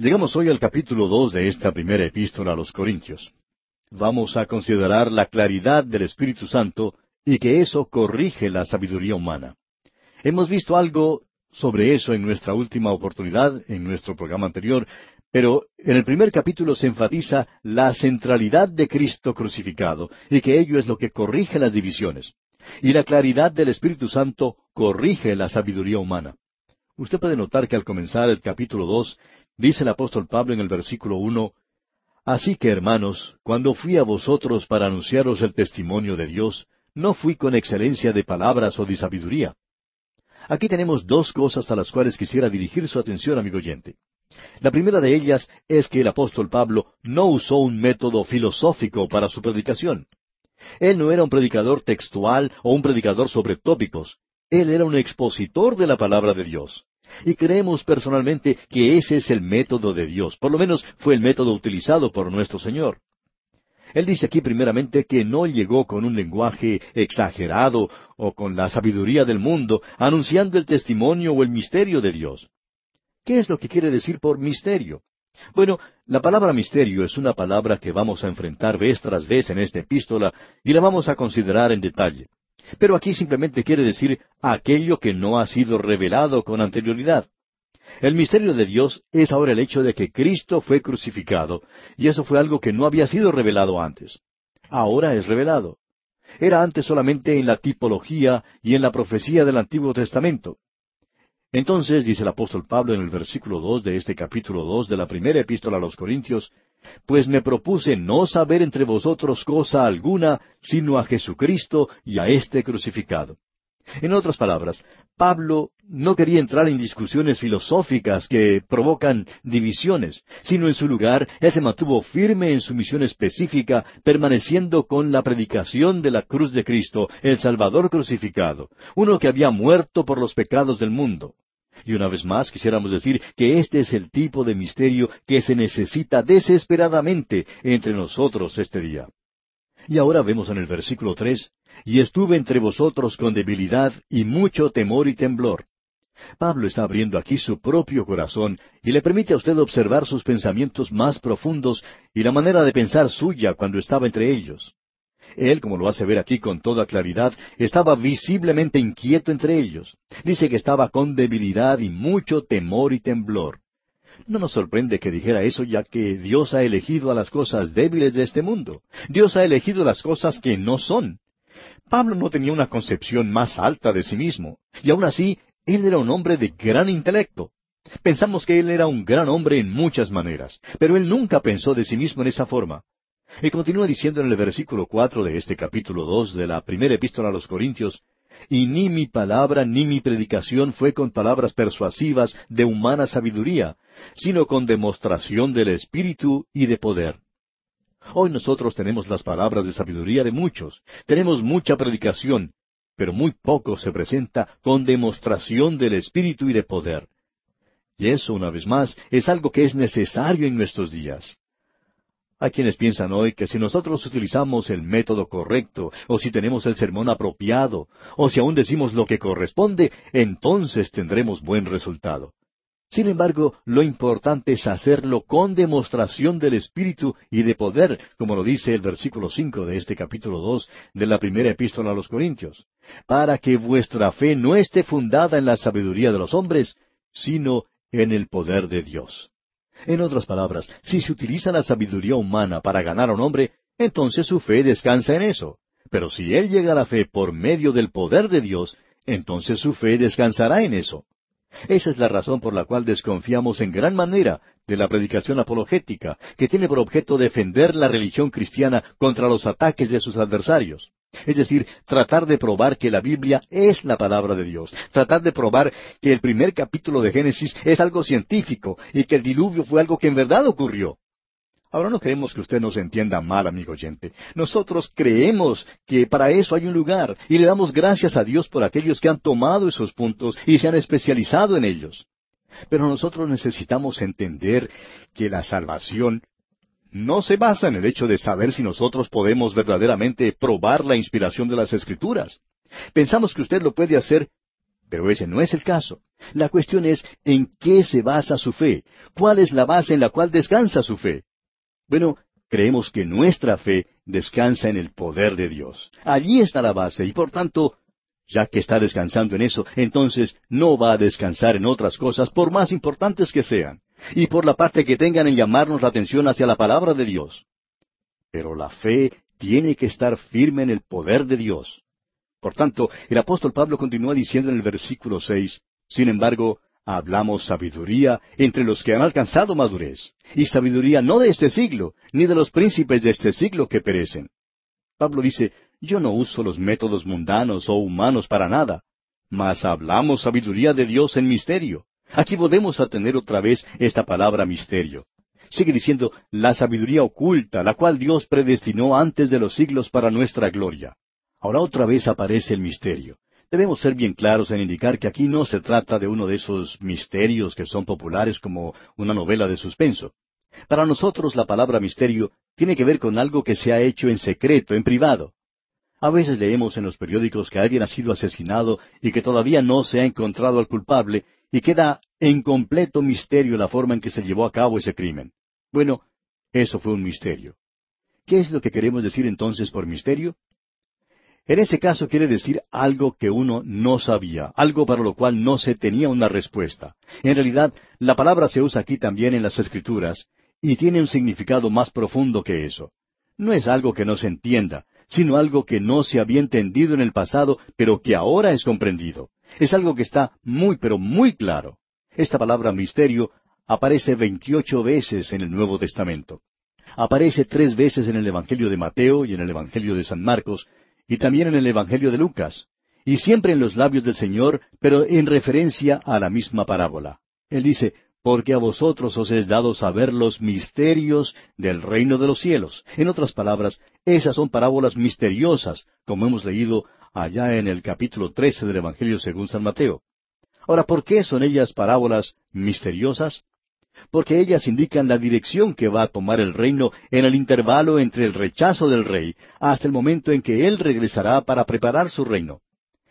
[0.00, 3.32] Llegamos hoy al capítulo dos de esta primera epístola a los Corintios.
[3.90, 9.56] Vamos a considerar la claridad del Espíritu Santo y que eso corrige la sabiduría humana.
[10.22, 14.86] Hemos visto algo sobre eso en nuestra última oportunidad, en nuestro programa anterior,
[15.32, 20.78] pero en el primer capítulo se enfatiza la centralidad de Cristo crucificado y que ello
[20.78, 22.34] es lo que corrige las divisiones.
[22.82, 26.36] Y la claridad del Espíritu Santo corrige la sabiduría humana.
[26.98, 29.18] Usted puede notar que al comenzar el capítulo dos
[29.58, 31.52] Dice el apóstol Pablo en el versículo uno,
[32.24, 37.36] Así que, hermanos, cuando fui a vosotros para anunciaros el testimonio de Dios, no fui
[37.36, 39.54] con excelencia de palabras o de sabiduría.
[40.46, 43.96] Aquí tenemos dos cosas a las cuales quisiera dirigir su atención, amigo oyente.
[44.60, 49.28] La primera de ellas es que el apóstol Pablo no usó un método filosófico para
[49.28, 50.06] su predicación.
[50.80, 54.18] Él no era un predicador textual o un predicador sobre tópicos.
[54.50, 56.87] Él era un expositor de la palabra de Dios.
[57.24, 60.36] Y creemos personalmente que ese es el método de Dios.
[60.36, 62.98] Por lo menos fue el método utilizado por nuestro Señor.
[63.94, 69.24] Él dice aquí primeramente que no llegó con un lenguaje exagerado o con la sabiduría
[69.24, 72.48] del mundo, anunciando el testimonio o el misterio de Dios.
[73.24, 75.02] ¿Qué es lo que quiere decir por misterio?
[75.54, 79.58] Bueno, la palabra misterio es una palabra que vamos a enfrentar vez tras vez en
[79.58, 80.32] esta epístola
[80.64, 82.26] y la vamos a considerar en detalle.
[82.78, 87.26] Pero aquí simplemente quiere decir aquello que no ha sido revelado con anterioridad.
[88.00, 91.62] El misterio de Dios es ahora el hecho de que Cristo fue crucificado,
[91.96, 94.20] y eso fue algo que no había sido revelado antes.
[94.68, 95.78] Ahora es revelado.
[96.38, 100.58] Era antes solamente en la tipología y en la profecía del Antiguo Testamento.
[101.50, 105.06] Entonces, dice el apóstol Pablo en el versículo dos de este capítulo dos de la
[105.06, 106.52] primera epístola a los Corintios,
[107.06, 112.62] pues me propuse no saber entre vosotros cosa alguna, sino a Jesucristo y a este
[112.62, 113.36] crucificado.
[114.02, 114.84] En otras palabras,
[115.16, 121.52] Pablo no quería entrar en discusiones filosóficas que provocan divisiones, sino en su lugar, él
[121.52, 126.64] se mantuvo firme en su misión específica, permaneciendo con la predicación de la cruz de
[126.64, 131.34] Cristo, el Salvador crucificado, uno que había muerto por los pecados del mundo.
[131.84, 135.54] Y una vez más quisiéramos decir que este es el tipo de misterio que se
[135.54, 139.08] necesita desesperadamente entre nosotros este día.
[139.86, 141.50] Y ahora vemos en el versículo tres,
[141.84, 145.64] y estuve entre vosotros con debilidad y mucho temor y temblor.
[146.38, 150.90] Pablo está abriendo aquí su propio corazón y le permite a usted observar sus pensamientos
[150.92, 154.74] más profundos y la manera de pensar suya cuando estaba entre ellos.
[155.36, 159.96] Él, como lo hace ver aquí con toda claridad, estaba visiblemente inquieto entre ellos.
[160.24, 163.60] Dice que estaba con debilidad y mucho temor y temblor.
[164.26, 168.14] No nos sorprende que dijera eso, ya que Dios ha elegido a las cosas débiles
[168.14, 168.82] de este mundo.
[169.08, 171.18] Dios ha elegido las cosas que no son.
[171.88, 175.98] Pablo no tenía una concepción más alta de sí mismo, y aun así, él era
[175.98, 177.50] un hombre de gran intelecto.
[178.02, 181.84] Pensamos que él era un gran hombre en muchas maneras, pero él nunca pensó de
[181.84, 182.82] sí mismo en esa forma.
[183.40, 187.28] Y continúa diciendo en el versículo cuatro de este capítulo dos de la primera epístola
[187.28, 188.02] a los Corintios,
[188.48, 193.76] y ni mi palabra ni mi predicación fue con palabras persuasivas de humana sabiduría,
[194.16, 197.20] sino con demostración del Espíritu y de poder.
[198.12, 202.52] Hoy nosotros tenemos las palabras de sabiduría de muchos, tenemos mucha predicación,
[202.96, 207.06] pero muy poco se presenta con demostración del Espíritu y de poder.
[207.96, 211.36] Y eso, una vez más, es algo que es necesario en nuestros días.
[212.40, 216.76] Hay quienes piensan hoy que si nosotros utilizamos el método correcto, o si tenemos el
[216.76, 222.34] sermón apropiado, o si aún decimos lo que corresponde, entonces tendremos buen resultado.
[222.90, 228.42] Sin embargo, lo importante es hacerlo con demostración del Espíritu y de poder, como lo
[228.42, 232.66] dice el versículo cinco de este capítulo dos de la primera epístola a los Corintios,
[233.06, 236.76] para que vuestra fe no esté fundada en la sabiduría de los hombres,
[237.12, 239.30] sino en el poder de Dios.
[239.86, 244.26] En otras palabras, si se utiliza la sabiduría humana para ganar a un hombre, entonces
[244.26, 245.58] su fe descansa en eso.
[245.90, 249.72] Pero si él llega a la fe por medio del poder de Dios, entonces su
[249.72, 251.04] fe descansará en eso.
[251.68, 256.18] Esa es la razón por la cual desconfiamos en gran manera de la predicación apologética,
[256.36, 260.92] que tiene por objeto defender la religión cristiana contra los ataques de sus adversarios.
[261.26, 265.32] Es decir, tratar de probar que la Biblia es la palabra de Dios, tratar de
[265.32, 265.72] probar
[266.02, 269.96] que el primer capítulo de Génesis es algo científico y que el diluvio fue algo
[269.96, 270.98] que en verdad ocurrió.
[271.70, 274.12] Ahora no queremos que usted nos entienda mal, amigo oyente.
[274.34, 278.64] Nosotros creemos que para eso hay un lugar y le damos gracias a Dios por
[278.64, 282.06] aquellos que han tomado esos puntos y se han especializado en ellos.
[282.68, 284.70] Pero nosotros necesitamos entender
[285.14, 286.22] que la salvación
[286.90, 291.48] no se basa en el hecho de saber si nosotros podemos verdaderamente probar la inspiración
[291.48, 292.40] de las Escrituras.
[292.92, 294.28] Pensamos que usted lo puede hacer
[294.90, 296.00] Pero ese no es el caso.
[296.32, 298.84] La cuestión es en qué se basa su fe,
[299.14, 301.24] cuál es la base en la cual descansa su fe.
[301.88, 302.16] Bueno,
[302.48, 305.90] creemos que nuestra fe descansa en el poder de Dios.
[306.04, 307.74] Allí está la base y por tanto,
[308.28, 312.50] ya que está descansando en eso, entonces no va a descansar en otras cosas por
[312.50, 313.80] más importantes que sean,
[314.14, 317.46] y por la parte que tengan en llamarnos la atención hacia la palabra de Dios.
[318.30, 321.82] Pero la fe tiene que estar firme en el poder de Dios.
[322.40, 328.20] Por tanto, el apóstol Pablo continúa diciendo en el versículo seis, Sin embargo, hablamos sabiduría
[328.36, 332.50] entre los que han alcanzado madurez, y sabiduría no de este siglo, ni de los
[332.50, 334.28] príncipes de este siglo que perecen.
[334.98, 338.82] Pablo dice, yo no uso los métodos mundanos o humanos para nada,
[339.30, 341.84] mas hablamos sabiduría de Dios en misterio.
[342.10, 345.06] Aquí volvemos a tener otra vez esta palabra misterio.
[345.50, 350.50] Sigue diciendo la sabiduría oculta, la cual Dios predestinó antes de los siglos para nuestra
[350.50, 350.96] gloria.
[351.40, 353.16] Ahora otra vez aparece el misterio.
[353.50, 356.76] Debemos ser bien claros en indicar que aquí no se trata de uno de esos
[356.82, 360.12] misterios que son populares como una novela de suspenso.
[360.66, 364.18] Para nosotros la palabra misterio tiene que ver con algo que se ha hecho en
[364.18, 365.32] secreto, en privado.
[366.00, 369.84] A veces leemos en los periódicos que alguien ha sido asesinado y que todavía no
[369.84, 374.22] se ha encontrado al culpable y queda en completo misterio la forma en que se
[374.22, 375.32] llevó a cabo ese crimen.
[375.72, 376.02] Bueno,
[376.52, 377.56] eso fue un misterio.
[378.26, 380.36] ¿Qué es lo que queremos decir entonces por misterio?
[381.46, 385.56] En ese caso quiere decir algo que uno no sabía, algo para lo cual no
[385.56, 386.94] se tenía una respuesta.
[387.22, 390.26] En realidad, la palabra se usa aquí también en las Escrituras
[390.60, 392.90] y tiene un significado más profundo que eso.
[393.36, 397.00] No es algo que no se entienda, sino algo que no se había entendido en
[397.00, 399.30] el pasado, pero que ahora es comprendido.
[399.58, 401.78] Es algo que está muy, pero muy claro.
[402.10, 403.30] Esta palabra misterio
[403.66, 406.40] aparece veintiocho veces en el Nuevo Testamento.
[406.96, 410.66] Aparece tres veces en el Evangelio de Mateo y en el Evangelio de San Marcos,
[411.06, 412.66] y también en el Evangelio de Lucas,
[413.04, 417.20] y siempre en los labios del Señor, pero en referencia a la misma parábola.
[417.48, 422.40] Él dice, porque a vosotros os es dado saber los misterios del reino de los
[422.40, 422.84] cielos.
[422.96, 426.84] En otras palabras, esas son parábolas misteriosas, como hemos leído
[427.14, 430.02] allá en el capítulo trece del Evangelio según San Mateo.
[430.66, 433.44] Ahora, ¿por qué son ellas parábolas misteriosas?
[434.10, 438.24] porque ellas indican la dirección que va a tomar el reino en el intervalo entre
[438.24, 442.60] el rechazo del rey hasta el momento en que él regresará para preparar su reino.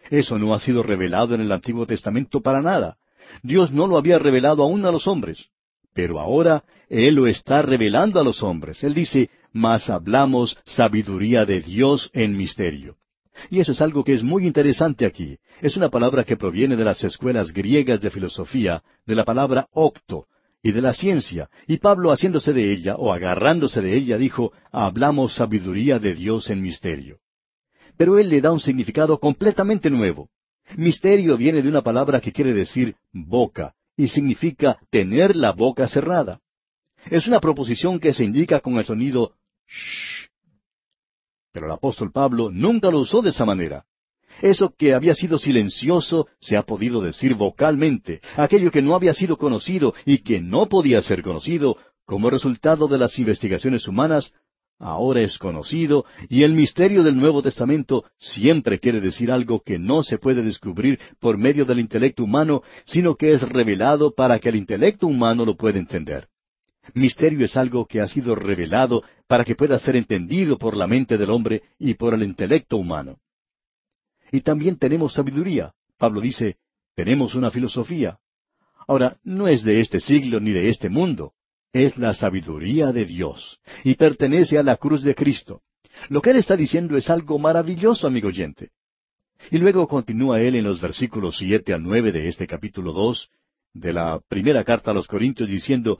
[0.10, 2.98] Eso no ha sido revelado en el Antiguo Testamento para nada.
[3.44, 5.48] Dios no lo había revelado aún a los hombres.
[5.94, 8.84] Pero ahora Él lo está revelando a los hombres.
[8.84, 12.98] Él dice, mas hablamos sabiduría de Dios en misterio.
[13.50, 15.38] Y eso es algo que es muy interesante aquí.
[15.62, 20.28] Es una palabra que proviene de las escuelas griegas de filosofía, de la palabra octo,
[20.62, 25.36] y de la ciencia, y Pablo haciéndose de ella o agarrándose de ella dijo, hablamos
[25.36, 27.20] sabiduría de Dios en misterio.
[27.96, 30.30] Pero él le da un significado completamente nuevo.
[30.76, 36.42] Misterio viene de una palabra que quiere decir boca, y significa tener la boca cerrada.
[37.10, 39.34] Es una proposición que se indica con el sonido
[39.68, 40.28] shh.
[41.52, 43.86] Pero el apóstol Pablo nunca lo usó de esa manera.
[44.42, 48.22] Eso que había sido silencioso se ha podido decir vocalmente.
[48.36, 52.98] Aquello que no había sido conocido y que no podía ser conocido como resultado de
[52.98, 54.32] las investigaciones humanas,
[54.80, 60.04] ahora es conocido y el misterio del Nuevo Testamento siempre quiere decir algo que no
[60.04, 64.56] se puede descubrir por medio del intelecto humano, sino que es revelado para que el
[64.56, 66.28] intelecto humano lo pueda entender.
[66.94, 71.18] Misterio es algo que ha sido revelado para que pueda ser entendido por la mente
[71.18, 73.18] del hombre y por el intelecto humano.
[74.32, 75.74] Y también tenemos sabiduría.
[75.98, 76.58] Pablo dice,
[76.96, 78.20] tenemos una filosofía.
[78.88, 81.34] Ahora, no es de este siglo ni de este mundo.
[81.78, 85.62] Es la sabiduría de Dios y pertenece a la cruz de Cristo.
[86.10, 88.72] Lo que él está diciendo es algo maravilloso, amigo oyente.
[89.52, 93.30] Y luego continúa él en los versículos siete al nueve de este capítulo dos
[93.76, 96.00] de la primera carta a los Corintios diciendo,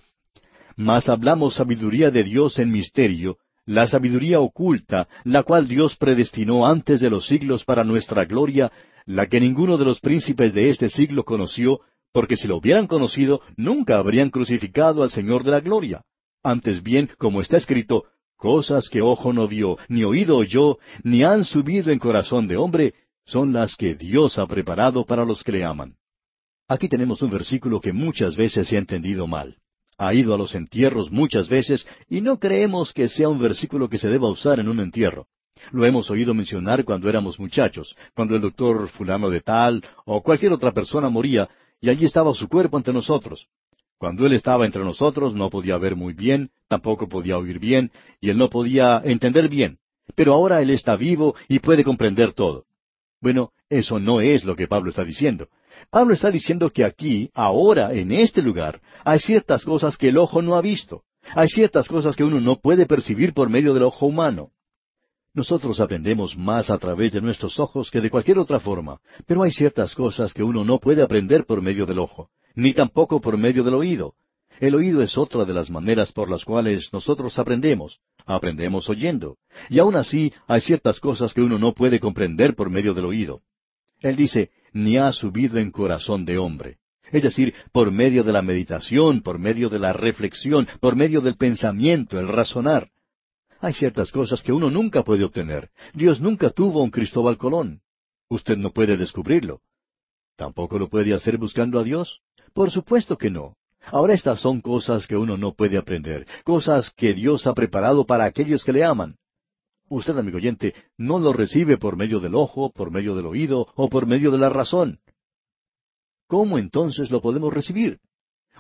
[0.76, 7.02] Mas hablamos sabiduría de Dios en misterio, la sabiduría oculta, la cual Dios predestinó antes
[7.02, 8.72] de los siglos para nuestra gloria,
[9.06, 11.82] la que ninguno de los príncipes de este siglo conoció,
[12.18, 16.02] porque si lo hubieran conocido, nunca habrían crucificado al Señor de la gloria.
[16.42, 18.06] Antes bien, como está escrito,
[18.38, 22.96] cosas que ojo no vio, ni oído oyó, ni han subido en corazón de hombre,
[23.24, 25.94] son las que Dios ha preparado para los que le aman.
[26.68, 29.56] Aquí tenemos un versículo que muchas veces se ha entendido mal
[30.00, 33.98] ha ido a los entierros muchas veces y no creemos que sea un versículo que
[33.98, 35.26] se deba usar en un entierro.
[35.72, 40.52] Lo hemos oído mencionar cuando éramos muchachos, cuando el doctor fulano de tal o cualquier
[40.52, 41.50] otra persona moría
[41.82, 43.48] y allí estaba su cuerpo ante nosotros.
[43.98, 47.92] Cuando él estaba entre nosotros no podía ver muy bien, tampoco podía oír bien
[48.22, 49.80] y él no podía entender bien.
[50.16, 52.66] Pero ahora él está vivo y puede comprender todo.
[53.20, 55.48] Bueno, eso no es lo que Pablo está diciendo.
[55.90, 60.42] Pablo está diciendo que aquí, ahora, en este lugar, hay ciertas cosas que el ojo
[60.42, 61.04] no ha visto.
[61.36, 64.52] Hay ciertas cosas que uno no puede percibir por medio del ojo humano.
[65.38, 69.52] Nosotros aprendemos más a través de nuestros ojos que de cualquier otra forma, pero hay
[69.52, 73.64] ciertas cosas que uno no puede aprender por medio del ojo, ni tampoco por medio
[73.64, 74.16] del oído.
[74.60, 78.00] El oído es otra de las maneras por las cuales nosotros aprendemos.
[78.26, 79.38] Aprendemos oyendo.
[79.70, 83.42] Y aún así hay ciertas cosas que uno no puede comprender por medio del oído.
[84.00, 86.78] Él dice, ni ha subido en corazón de hombre.
[87.12, 91.38] Es decir, por medio de la meditación, por medio de la reflexión, por medio del
[91.38, 92.90] pensamiento, el razonar.
[93.60, 95.70] Hay ciertas cosas que uno nunca puede obtener.
[95.94, 97.82] Dios nunca tuvo un Cristóbal Colón.
[98.30, 99.62] Usted no puede descubrirlo.
[100.36, 102.22] ¿Tampoco lo puede hacer buscando a Dios?
[102.54, 103.56] Por supuesto que no.
[103.86, 108.26] Ahora estas son cosas que uno no puede aprender, cosas que Dios ha preparado para
[108.26, 109.16] aquellos que le aman.
[109.90, 113.90] Usted, amigo oyente, no lo recibe por medio del ojo, por medio del oído o
[113.90, 115.00] por medio de la razón.
[116.28, 118.00] ¿Cómo entonces lo podemos recibir?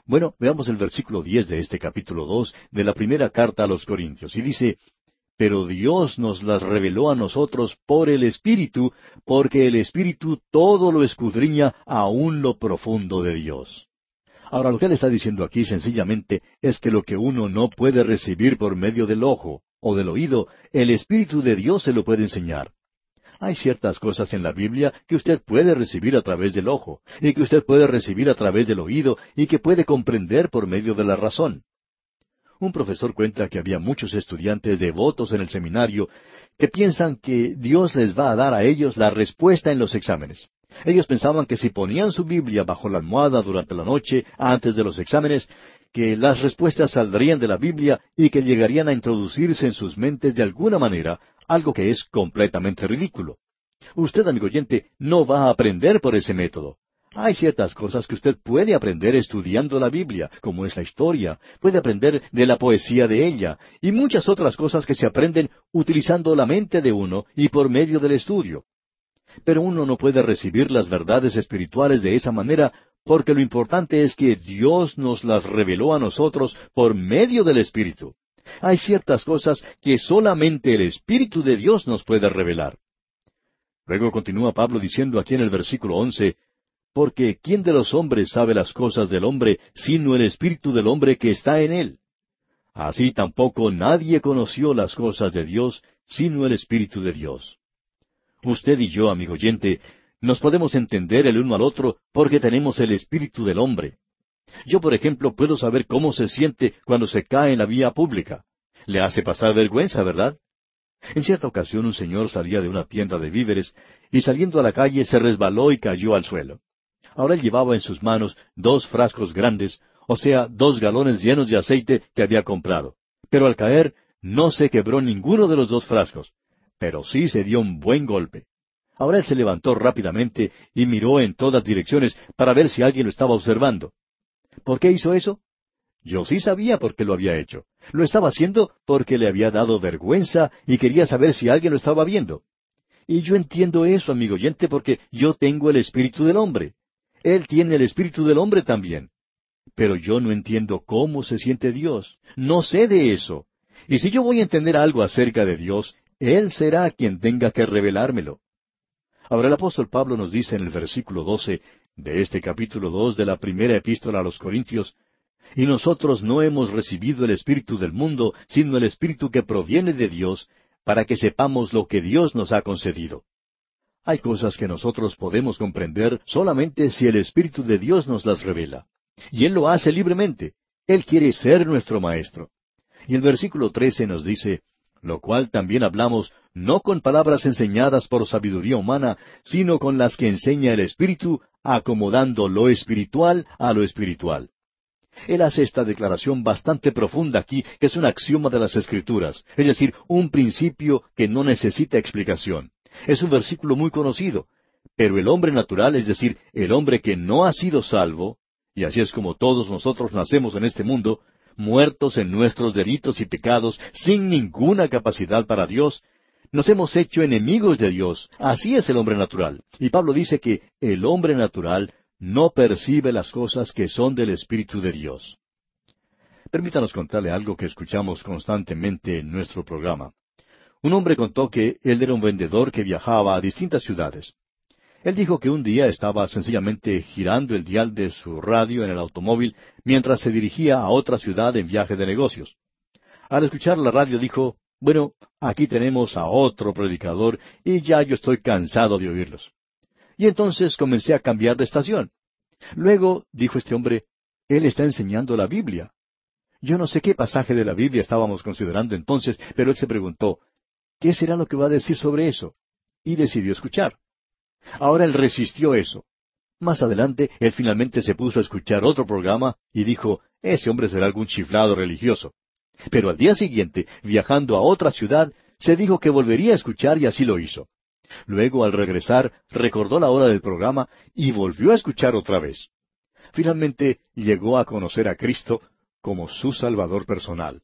[0.07, 3.85] Bueno, veamos el versículo diez de este capítulo dos de la primera carta a los
[3.85, 4.77] Corintios, y dice
[5.37, 8.93] Pero Dios nos las reveló a nosotros por el Espíritu,
[9.25, 13.89] porque el Espíritu todo lo escudriña aún lo profundo de Dios.
[14.49, 18.01] Ahora, lo que él está diciendo aquí sencillamente es que lo que uno no puede
[18.01, 22.23] recibir por medio del ojo o del oído, el Espíritu de Dios se lo puede
[22.23, 22.71] enseñar.
[23.39, 27.33] Hay ciertas cosas en la Biblia que usted puede recibir a través del ojo, y
[27.33, 31.03] que usted puede recibir a través del oído, y que puede comprender por medio de
[31.03, 31.63] la razón.
[32.59, 36.09] Un profesor cuenta que había muchos estudiantes devotos en el seminario
[36.57, 40.49] que piensan que Dios les va a dar a ellos la respuesta en los exámenes.
[40.83, 44.83] Ellos pensaban que si ponían su Biblia bajo la almohada durante la noche, antes de
[44.83, 45.47] los exámenes,
[45.93, 50.35] que las respuestas saldrían de la Biblia y que llegarían a introducirse en sus mentes
[50.35, 53.37] de alguna manera algo que es completamente ridículo.
[53.95, 56.77] Usted, amigo oyente, no va a aprender por ese método.
[57.13, 61.77] Hay ciertas cosas que usted puede aprender estudiando la Biblia, como es la historia, puede
[61.77, 66.45] aprender de la poesía de ella, y muchas otras cosas que se aprenden utilizando la
[66.45, 68.65] mente de uno y por medio del estudio.
[69.43, 72.71] Pero uno no puede recibir las verdades espirituales de esa manera
[73.03, 78.15] porque lo importante es que Dios nos las reveló a nosotros por medio del Espíritu.
[78.61, 82.77] Hay ciertas cosas que solamente el Espíritu de Dios nos puede revelar.
[83.85, 86.35] Luego continúa Pablo diciendo aquí en el versículo once,
[86.93, 91.17] Porque ¿quién de los hombres sabe las cosas del hombre sino el Espíritu del hombre
[91.17, 91.99] que está en él?
[92.73, 97.57] Así tampoco nadie conoció las cosas de Dios sino el Espíritu de Dios.
[98.43, 99.81] Usted y yo, amigo oyente,
[100.21, 103.97] nos podemos entender el uno al otro porque tenemos el Espíritu del hombre.
[104.65, 108.43] Yo, por ejemplo, puedo saber cómo se siente cuando se cae en la vía pública.
[108.85, 110.37] Le hace pasar vergüenza, ¿verdad?
[111.15, 113.73] En cierta ocasión un señor salía de una tienda de víveres
[114.11, 116.59] y saliendo a la calle se resbaló y cayó al suelo.
[117.15, 121.57] Ahora él llevaba en sus manos dos frascos grandes, o sea, dos galones llenos de
[121.57, 122.95] aceite que había comprado.
[123.29, 126.31] Pero al caer no se quebró ninguno de los dos frascos,
[126.79, 128.45] pero sí se dio un buen golpe.
[128.95, 133.09] Ahora él se levantó rápidamente y miró en todas direcciones para ver si alguien lo
[133.09, 133.91] estaba observando.
[134.63, 135.39] ¿Por qué hizo eso?
[136.03, 137.65] Yo sí sabía por qué lo había hecho.
[137.91, 142.05] Lo estaba haciendo porque le había dado vergüenza y quería saber si alguien lo estaba
[142.05, 142.43] viendo.
[143.07, 146.73] Y yo entiendo eso, amigo oyente, porque yo tengo el espíritu del hombre.
[147.23, 149.09] Él tiene el espíritu del hombre también.
[149.75, 152.17] Pero yo no entiendo cómo se siente Dios.
[152.35, 153.45] No sé de eso.
[153.87, 157.65] Y si yo voy a entender algo acerca de Dios, Él será quien tenga que
[157.65, 158.39] revelármelo.
[159.29, 161.61] Ahora el apóstol Pablo nos dice en el versículo doce
[161.97, 164.95] de este capítulo dos de la primera epístola a los Corintios,
[165.55, 170.07] y nosotros no hemos recibido el Espíritu del mundo, sino el Espíritu que proviene de
[170.07, 170.47] Dios,
[170.83, 173.23] para que sepamos lo que Dios nos ha concedido.
[174.05, 178.85] Hay cosas que nosotros podemos comprender solamente si el Espíritu de Dios nos las revela.
[179.31, 180.53] Y Él lo hace libremente.
[180.85, 182.49] Él quiere ser nuestro Maestro.
[183.07, 184.61] Y el versículo trece nos dice,
[185.01, 190.27] lo cual también hablamos no con palabras enseñadas por sabiduría humana, sino con las que
[190.27, 194.49] enseña el Espíritu, acomodando lo espiritual a lo espiritual.
[195.27, 199.67] Él hace esta declaración bastante profunda aquí, que es un axioma de las Escrituras, es
[199.67, 202.71] decir, un principio que no necesita explicación.
[203.05, 204.47] Es un versículo muy conocido,
[204.95, 208.37] pero el hombre natural, es decir, el hombre que no ha sido salvo,
[208.73, 211.19] y así es como todos nosotros nacemos en este mundo,
[211.57, 216.01] muertos en nuestros delitos y pecados, sin ninguna capacidad para Dios,
[216.51, 218.29] nos hemos hecho enemigos de Dios.
[218.39, 219.63] Así es el hombre natural.
[219.79, 224.79] Y Pablo dice que el hombre natural no percibe las cosas que son del Espíritu
[224.81, 225.37] de Dios.
[226.49, 230.13] Permítanos contarle algo que escuchamos constantemente en nuestro programa.
[230.81, 234.33] Un hombre contó que él era un vendedor que viajaba a distintas ciudades.
[235.07, 238.97] Él dijo que un día estaba sencillamente girando el dial de su radio en el
[238.97, 242.57] automóvil mientras se dirigía a otra ciudad en viaje de negocios.
[243.29, 248.41] Al escuchar la radio dijo, bueno, aquí tenemos a otro predicador y ya yo estoy
[248.41, 249.53] cansado de oírlos.
[250.17, 252.11] Y entonces comencé a cambiar de estación.
[252.75, 254.03] Luego, dijo este hombre,
[254.49, 255.93] él está enseñando la Biblia.
[256.59, 260.39] Yo no sé qué pasaje de la Biblia estábamos considerando entonces, pero él se preguntó,
[260.99, 262.55] ¿qué será lo que va a decir sobre eso?
[263.05, 263.97] Y decidió escuchar.
[264.79, 266.05] Ahora él resistió eso.
[266.59, 271.05] Más adelante, él finalmente se puso a escuchar otro programa y dijo, ese hombre será
[271.05, 272.33] algún chiflado religioso.
[272.89, 277.05] Pero al día siguiente, viajando a otra ciudad, se dijo que volvería a escuchar y
[277.05, 277.67] así lo hizo.
[278.25, 282.69] Luego, al regresar, recordó la hora del programa y volvió a escuchar otra vez.
[283.33, 285.61] Finalmente llegó a conocer a Cristo
[286.01, 287.61] como su Salvador personal.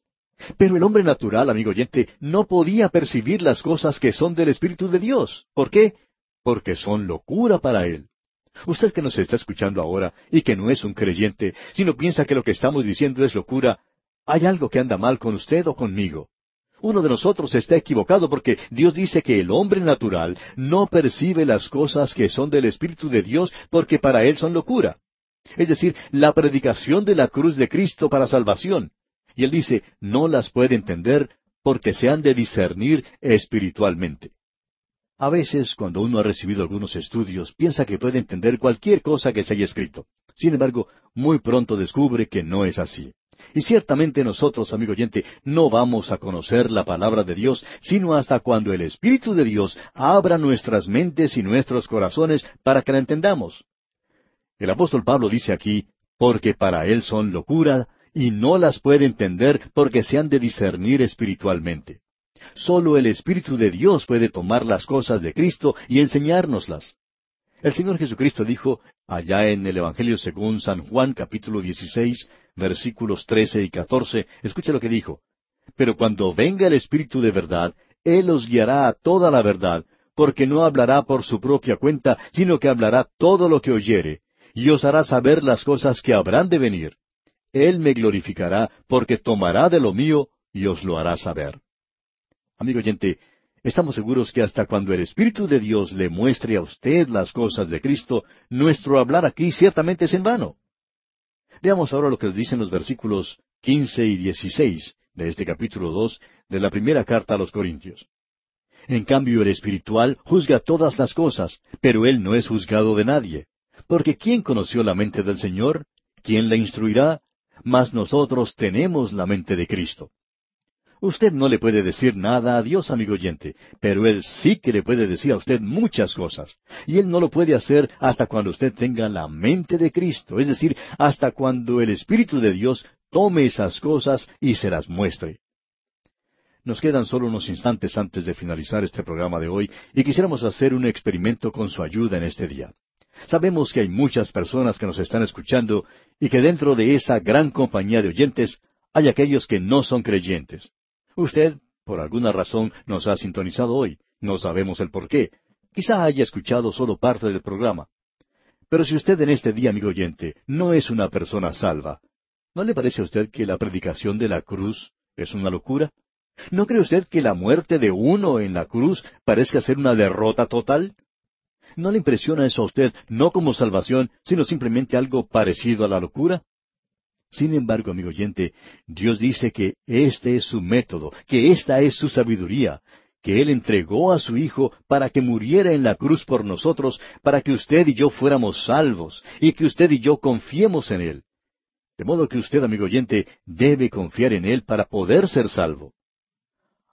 [0.58, 4.88] Pero el hombre natural, amigo oyente, no podía percibir las cosas que son del Espíritu
[4.88, 5.46] de Dios.
[5.54, 5.94] ¿Por qué?
[6.44, 8.06] Porque son locura para él.
[8.66, 12.36] Usted que nos está escuchando ahora y que no es un creyente, sino piensa que
[12.36, 13.80] lo que estamos diciendo es locura,
[14.26, 16.28] hay algo que anda mal con usted o conmigo.
[16.80, 21.68] Uno de nosotros está equivocado porque Dios dice que el hombre natural no percibe las
[21.68, 24.98] cosas que son del Espíritu de Dios porque para él son locura.
[25.56, 28.92] Es decir, la predicación de la cruz de Cristo para salvación.
[29.34, 31.30] Y él dice, no las puede entender
[31.62, 34.32] porque se han de discernir espiritualmente.
[35.18, 39.44] A veces, cuando uno ha recibido algunos estudios, piensa que puede entender cualquier cosa que
[39.44, 40.06] se haya escrito.
[40.34, 43.12] Sin embargo, muy pronto descubre que no es así.
[43.54, 48.40] Y ciertamente nosotros, amigo oyente, no vamos a conocer la palabra de Dios sino hasta
[48.40, 53.64] cuando el Espíritu de Dios abra nuestras mentes y nuestros corazones para que la entendamos.
[54.58, 55.86] El apóstol Pablo dice aquí,
[56.18, 61.02] porque para él son locura y no las puede entender porque se han de discernir
[61.02, 62.00] espiritualmente.
[62.54, 66.94] Solo el Espíritu de Dios puede tomar las cosas de Cristo y enseñárnoslas.
[67.62, 73.62] El Señor Jesucristo dijo allá en el Evangelio según San Juan capítulo 16 versículos 13
[73.62, 75.20] y 14, escuche lo que dijo.
[75.76, 77.74] Pero cuando venga el Espíritu de verdad,
[78.04, 82.58] Él os guiará a toda la verdad, porque no hablará por su propia cuenta, sino
[82.58, 84.20] que hablará todo lo que oyere,
[84.52, 86.96] y os hará saber las cosas que habrán de venir.
[87.52, 91.60] Él me glorificará, porque tomará de lo mío y os lo hará saber.
[92.58, 93.18] Amigo oyente,
[93.64, 97.70] Estamos seguros que hasta cuando el Espíritu de Dios le muestre a usted las cosas
[97.70, 100.56] de Cristo, nuestro hablar aquí ciertamente es en vano.
[101.62, 106.60] Veamos ahora lo que dicen los versículos quince y dieciséis de este capítulo dos de
[106.60, 108.06] la primera carta a los Corintios.
[108.86, 113.46] En cambio, el espiritual juzga todas las cosas, pero él no es juzgado de nadie.
[113.86, 115.86] Porque ¿quién conoció la mente del Señor?
[116.22, 117.22] ¿Quién la instruirá?
[117.62, 120.10] Mas nosotros tenemos la mente de Cristo.
[121.04, 124.82] Usted no le puede decir nada a Dios, amigo oyente, pero Él sí que le
[124.82, 126.56] puede decir a usted muchas cosas.
[126.86, 130.46] Y Él no lo puede hacer hasta cuando usted tenga la mente de Cristo, es
[130.46, 135.40] decir, hasta cuando el Espíritu de Dios tome esas cosas y se las muestre.
[136.64, 140.72] Nos quedan solo unos instantes antes de finalizar este programa de hoy y quisiéramos hacer
[140.72, 142.72] un experimento con su ayuda en este día.
[143.26, 145.84] Sabemos que hay muchas personas que nos están escuchando
[146.18, 148.58] y que dentro de esa gran compañía de oyentes
[148.94, 150.70] hay aquellos que no son creyentes.
[151.16, 153.98] Usted, por alguna razón, nos ha sintonizado hoy.
[154.20, 155.30] No sabemos el por qué.
[155.72, 157.88] Quizá haya escuchado solo parte del programa.
[158.68, 162.00] Pero si usted en este día, amigo oyente, no es una persona salva,
[162.54, 165.90] ¿no le parece a usted que la predicación de la cruz es una locura?
[166.50, 170.46] ¿No cree usted que la muerte de uno en la cruz parezca ser una derrota
[170.46, 170.94] total?
[171.76, 176.00] ¿No le impresiona eso a usted no como salvación, sino simplemente algo parecido a la
[176.00, 176.42] locura?
[177.34, 178.52] Sin embargo, amigo oyente,
[178.86, 182.80] Dios dice que este es su método, que esta es su sabiduría,
[183.22, 187.40] que Él entregó a su Hijo para que muriera en la cruz por nosotros, para
[187.40, 191.22] que usted y yo fuéramos salvos, y que usted y yo confiemos en Él.
[191.98, 195.92] De modo que usted, amigo oyente, debe confiar en Él para poder ser salvo.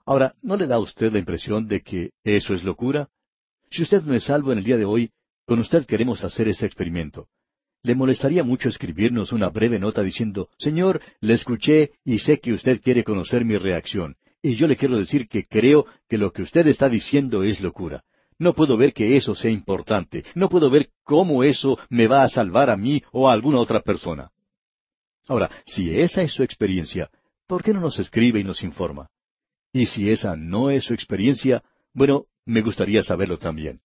[0.04, 3.08] Ahora, ¿no le da a usted la impresión de que eso es locura?
[3.70, 5.12] Si usted no es salvo en el día de hoy,
[5.46, 7.28] con usted queremos hacer ese experimento.
[7.84, 12.80] ¿Le molestaría mucho escribirnos una breve nota diciendo, Señor, le escuché y sé que usted
[12.80, 16.66] quiere conocer mi reacción, y yo le quiero decir que creo que lo que usted
[16.68, 18.04] está diciendo es locura.
[18.38, 22.28] No puedo ver que eso sea importante, no puedo ver cómo eso me va a
[22.28, 24.30] salvar a mí o a alguna otra persona.
[25.26, 27.10] Ahora, si esa es su experiencia,
[27.48, 29.08] ¿por qué no nos escribe y nos informa?
[29.72, 31.64] Y si esa no es su experiencia,
[31.94, 33.80] bueno, me gustaría saberlo también.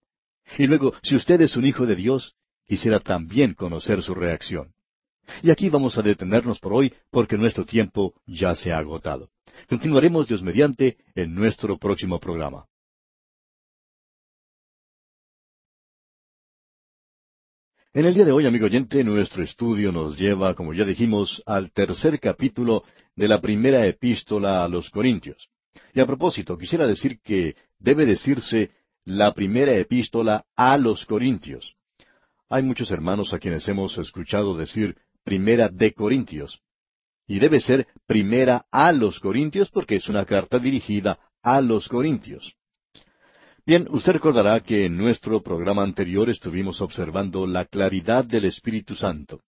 [0.57, 2.35] Y luego, si usted es un hijo de Dios,
[2.67, 4.73] Quisiera también conocer su reacción.
[5.41, 9.29] Y aquí vamos a detenernos por hoy porque nuestro tiempo ya se ha agotado.
[9.69, 12.65] Continuaremos Dios mediante en nuestro próximo programa.
[17.93, 21.71] En el día de hoy, amigo oyente, nuestro estudio nos lleva, como ya dijimos, al
[21.71, 22.83] tercer capítulo
[23.15, 25.49] de la primera epístola a los Corintios.
[25.95, 28.71] Y a propósito, quisiera decir que debe decirse
[29.03, 31.76] la primera epístola a los Corintios.
[32.49, 36.61] Hay muchos hermanos a quienes hemos escuchado decir primera de Corintios.
[37.27, 42.55] Y debe ser primera a los Corintios porque es una carta dirigida a los Corintios.
[43.65, 49.41] Bien, usted recordará que en nuestro programa anterior estuvimos observando la claridad del Espíritu Santo.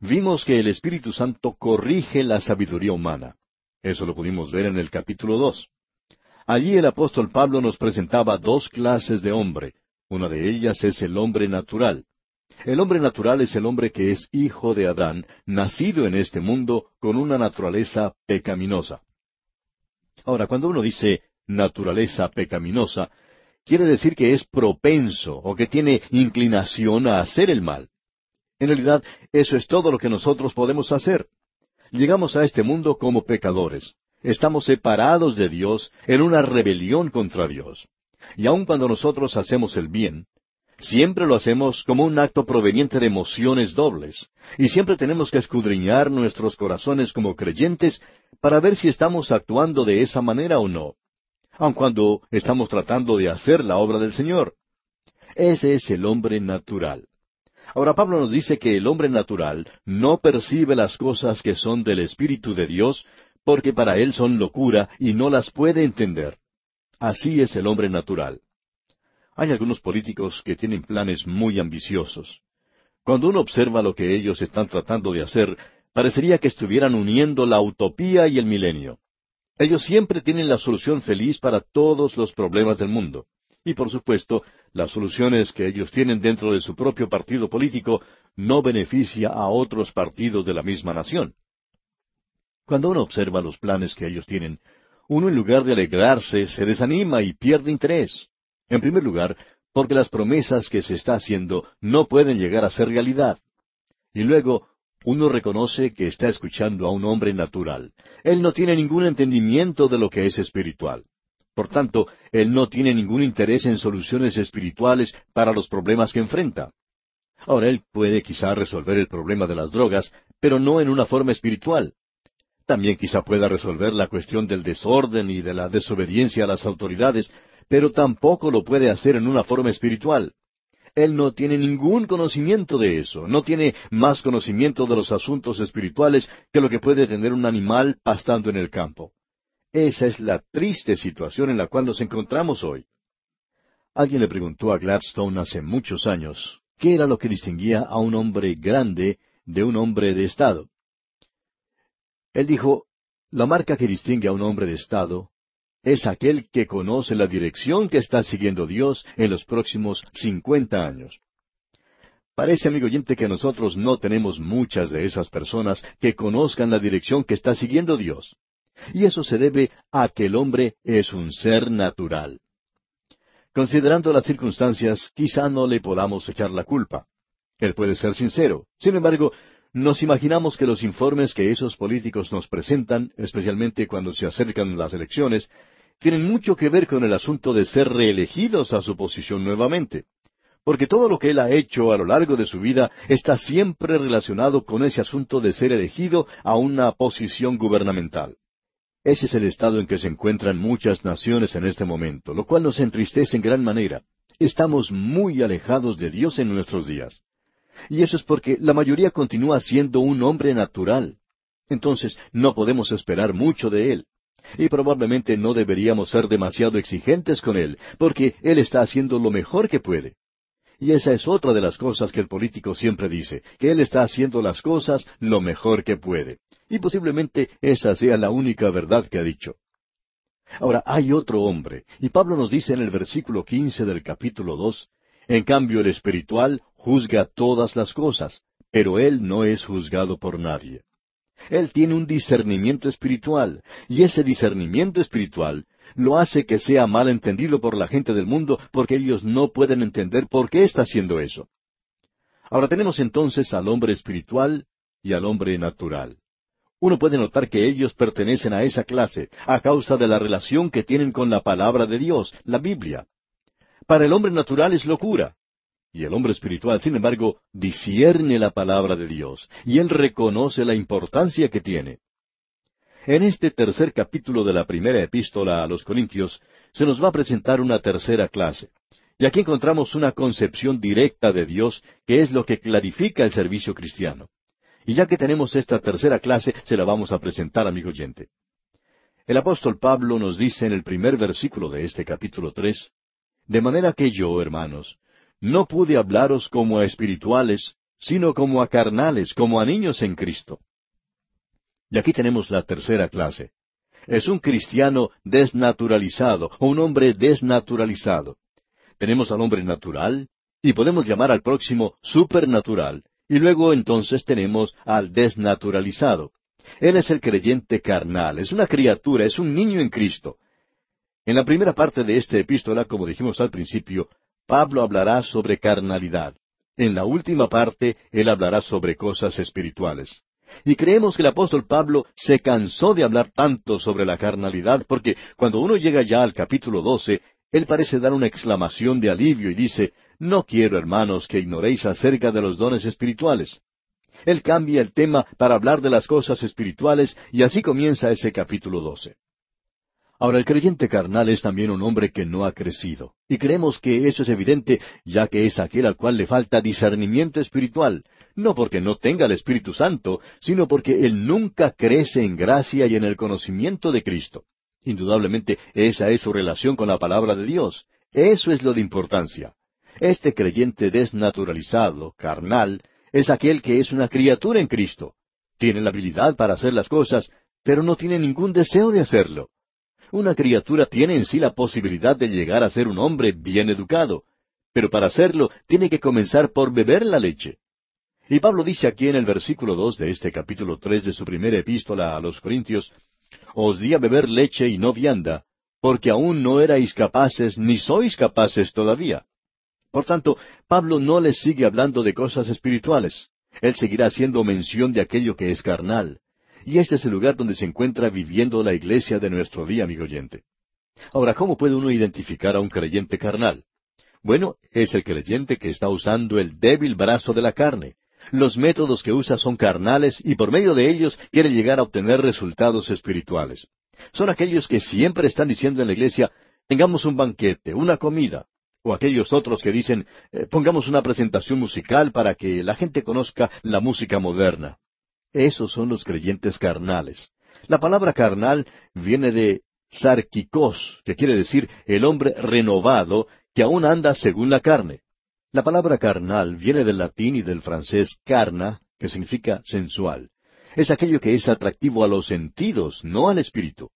[0.00, 3.36] Vimos que el Espíritu Santo corrige la sabiduría humana.
[3.82, 5.68] Eso lo pudimos ver en el capítulo dos.
[6.46, 9.74] Allí el apóstol Pablo nos presentaba dos clases de hombre.
[10.08, 12.06] Una de ellas es el hombre natural.
[12.64, 16.86] El hombre natural es el hombre que es hijo de Adán, nacido en este mundo
[16.98, 19.02] con una naturaleza pecaminosa.
[20.24, 23.10] Ahora, cuando uno dice naturaleza pecaminosa,
[23.64, 27.90] quiere decir que es propenso o que tiene inclinación a hacer el mal.
[28.58, 29.02] En realidad,
[29.32, 31.26] eso es todo lo que nosotros podemos hacer.
[31.90, 33.94] Llegamos a este mundo como pecadores.
[34.22, 37.88] Estamos separados de Dios en una rebelión contra Dios.
[38.36, 40.26] Y aun cuando nosotros hacemos el bien,
[40.78, 44.28] siempre lo hacemos como un acto proveniente de emociones dobles.
[44.58, 48.00] Y siempre tenemos que escudriñar nuestros corazones como creyentes
[48.40, 50.94] para ver si estamos actuando de esa manera o no
[51.58, 54.54] aun cuando estamos tratando de hacer la obra del Señor.
[55.34, 57.06] Ese es el hombre natural.
[57.74, 62.00] Ahora Pablo nos dice que el hombre natural no percibe las cosas que son del
[62.00, 63.04] Espíritu de Dios,
[63.42, 66.38] porque para él son locura y no las puede entender.
[66.98, 68.40] Así es el hombre natural.
[69.36, 72.40] Hay algunos políticos que tienen planes muy ambiciosos.
[73.02, 75.56] Cuando uno observa lo que ellos están tratando de hacer,
[75.92, 78.98] parecería que estuvieran uniendo la utopía y el milenio.
[79.58, 83.26] Ellos siempre tienen la solución feliz para todos los problemas del mundo.
[83.64, 84.42] Y por supuesto,
[84.72, 88.02] las soluciones que ellos tienen dentro de su propio partido político
[88.36, 91.34] no beneficia a otros partidos de la misma nación.
[92.66, 94.58] Cuando uno observa los planes que ellos tienen,
[95.08, 98.28] uno en lugar de alegrarse se desanima y pierde interés.
[98.68, 99.36] En primer lugar,
[99.72, 103.38] porque las promesas que se está haciendo no pueden llegar a ser realidad.
[104.12, 104.68] Y luego,
[105.04, 107.92] uno reconoce que está escuchando a un hombre natural.
[108.22, 111.04] Él no tiene ningún entendimiento de lo que es espiritual.
[111.54, 116.70] Por tanto, él no tiene ningún interés en soluciones espirituales para los problemas que enfrenta.
[117.46, 121.32] Ahora, él puede quizá resolver el problema de las drogas, pero no en una forma
[121.32, 121.92] espiritual.
[122.66, 127.30] También quizá pueda resolver la cuestión del desorden y de la desobediencia a las autoridades,
[127.68, 130.32] pero tampoco lo puede hacer en una forma espiritual.
[130.94, 136.30] Él no tiene ningún conocimiento de eso, no tiene más conocimiento de los asuntos espirituales
[136.52, 139.12] que lo que puede tener un animal pastando en el campo.
[139.72, 142.86] Esa es la triste situación en la cual nos encontramos hoy.
[143.92, 148.14] Alguien le preguntó a Gladstone hace muchos años qué era lo que distinguía a un
[148.14, 150.68] hombre grande de un hombre de Estado.
[152.32, 152.86] Él dijo,
[153.30, 155.30] la marca que distingue a un hombre de Estado
[155.84, 161.20] es aquel que conoce la dirección que está siguiendo Dios en los próximos cincuenta años.
[162.34, 167.22] Parece, amigo oyente, que nosotros no tenemos muchas de esas personas que conozcan la dirección
[167.22, 168.34] que está siguiendo Dios.
[168.92, 172.40] Y eso se debe a que el hombre es un ser natural.
[173.52, 177.06] Considerando las circunstancias, quizá no le podamos echar la culpa.
[177.58, 178.66] Él puede ser sincero.
[178.80, 179.30] Sin embargo,
[179.72, 184.92] nos imaginamos que los informes que esos políticos nos presentan, especialmente cuando se acercan las
[184.92, 185.48] elecciones,
[185.98, 190.04] tienen mucho que ver con el asunto de ser reelegidos a su posición nuevamente.
[190.64, 193.98] Porque todo lo que él ha hecho a lo largo de su vida está siempre
[193.98, 198.36] relacionado con ese asunto de ser elegido a una posición gubernamental.
[199.04, 202.62] Ese es el estado en que se encuentran muchas naciones en este momento, lo cual
[202.62, 204.02] nos entristece en gran manera.
[204.38, 207.20] Estamos muy alejados de Dios en nuestros días.
[207.90, 211.18] Y eso es porque la mayoría continúa siendo un hombre natural.
[211.68, 214.06] Entonces no podemos esperar mucho de él.
[214.58, 219.68] Y probablemente no deberíamos ser demasiado exigentes con Él, porque Él está haciendo lo mejor
[219.68, 220.16] que puede.
[220.78, 224.02] Y esa es otra de las cosas que el político siempre dice, que Él está
[224.02, 226.38] haciendo las cosas lo mejor que puede.
[226.68, 229.56] Y posiblemente esa sea la única verdad que ha dicho.
[230.60, 234.88] Ahora, hay otro hombre, y Pablo nos dice en el versículo quince del capítulo dos,
[235.26, 240.82] en cambio el espiritual juzga todas las cosas, pero él no es juzgado por nadie.
[241.50, 247.60] Él tiene un discernimiento espiritual, y ese discernimiento espiritual lo hace que sea mal entendido
[247.60, 251.48] por la gente del mundo porque ellos no pueden entender por qué está haciendo eso.
[252.50, 254.66] Ahora tenemos entonces al hombre espiritual
[255.02, 256.16] y al hombre natural.
[256.80, 260.82] Uno puede notar que ellos pertenecen a esa clase a causa de la relación que
[260.82, 263.06] tienen con la palabra de Dios, la Biblia.
[263.86, 265.34] Para el hombre natural es locura.
[265.94, 270.74] Y el hombre espiritual, sin embargo, discierne la palabra de Dios, y él reconoce la
[270.74, 272.00] importancia que tiene.
[273.06, 276.40] En este tercer capítulo de la primera epístola a los Corintios,
[276.72, 278.70] se nos va a presentar una tercera clase.
[279.18, 283.72] Y aquí encontramos una concepción directa de Dios, que es lo que clarifica el servicio
[283.72, 284.26] cristiano.
[284.84, 288.30] Y ya que tenemos esta tercera clase, se la vamos a presentar, amigo oyente.
[289.28, 292.90] El apóstol Pablo nos dice en el primer versículo de este capítulo tres,
[293.46, 294.98] De manera que yo, hermanos,
[295.44, 300.58] no pude hablaros como a espirituales, sino como a carnales, como a niños en Cristo.
[301.90, 303.50] Y aquí tenemos la tercera clase.
[304.06, 308.38] Es un cristiano desnaturalizado o un hombre desnaturalizado.
[308.96, 310.28] Tenemos al hombre natural
[310.62, 316.32] y podemos llamar al próximo supernatural y luego entonces tenemos al desnaturalizado.
[316.80, 320.38] Él es el creyente carnal, es una criatura, es un niño en Cristo.
[321.26, 324.08] En la primera parte de esta epístola, como dijimos al principio,
[324.46, 326.34] Pablo hablará sobre carnalidad.
[326.76, 330.22] En la última parte, él hablará sobre cosas espirituales.
[330.64, 335.16] Y creemos que el apóstol Pablo se cansó de hablar tanto sobre la carnalidad porque
[335.36, 337.20] cuando uno llega ya al capítulo 12,
[337.52, 342.30] él parece dar una exclamación de alivio y dice, No quiero, hermanos, que ignoréis acerca
[342.30, 343.60] de los dones espirituales.
[344.26, 348.80] Él cambia el tema para hablar de las cosas espirituales y así comienza ese capítulo
[348.80, 349.16] 12.
[350.18, 353.14] Ahora, el creyente carnal es también un hombre que no ha crecido.
[353.28, 357.40] Y creemos que eso es evidente, ya que es aquel al cual le falta discernimiento
[357.40, 358.04] espiritual,
[358.36, 362.96] no porque no tenga el Espíritu Santo, sino porque él nunca crece en gracia y
[362.96, 364.44] en el conocimiento de Cristo.
[364.84, 367.86] Indudablemente esa es su relación con la palabra de Dios.
[368.12, 369.54] Eso es lo de importancia.
[370.00, 375.14] Este creyente desnaturalizado, carnal, es aquel que es una criatura en Cristo.
[375.58, 377.30] Tiene la habilidad para hacer las cosas,
[377.62, 379.50] pero no tiene ningún deseo de hacerlo.
[380.14, 384.22] Una criatura tiene en sí la posibilidad de llegar a ser un hombre bien educado,
[384.72, 387.56] pero para hacerlo tiene que comenzar por beber la leche.
[388.28, 391.58] Y Pablo dice aquí en el versículo dos de este capítulo tres de su primera
[391.58, 392.92] epístola a los Corintios,
[393.56, 395.42] Os di a beber leche y no vianda,
[395.80, 399.26] porque aún no erais capaces, ni sois capaces todavía.
[399.90, 403.30] Por tanto, Pablo no les sigue hablando de cosas espirituales.
[403.60, 406.20] Él seguirá haciendo mención de aquello que es carnal.
[406.64, 410.04] Y este es el lugar donde se encuentra viviendo la iglesia de nuestro día, amigo
[410.04, 410.42] oyente.
[411.12, 413.64] Ahora, ¿cómo puede uno identificar a un creyente carnal?
[414.22, 417.96] Bueno, es el creyente que está usando el débil brazo de la carne,
[418.30, 422.20] los métodos que usa son carnales y por medio de ellos quiere llegar a obtener
[422.20, 423.68] resultados espirituales.
[424.12, 426.32] Son aquellos que siempre están diciendo en la iglesia,
[426.66, 428.46] tengamos un banquete, una comida.
[428.82, 433.50] O aquellos otros que dicen, eh, pongamos una presentación musical para que la gente conozca
[433.62, 434.78] la música moderna.
[435.34, 437.30] Esos son los creyentes carnales.
[437.66, 444.14] La palabra carnal viene de sarquicos, que quiere decir el hombre renovado que aún anda
[444.14, 445.00] según la carne.
[445.52, 450.30] La palabra carnal viene del latín y del francés carna, que significa sensual.
[450.76, 453.90] Es aquello que es atractivo a los sentidos, no al espíritu.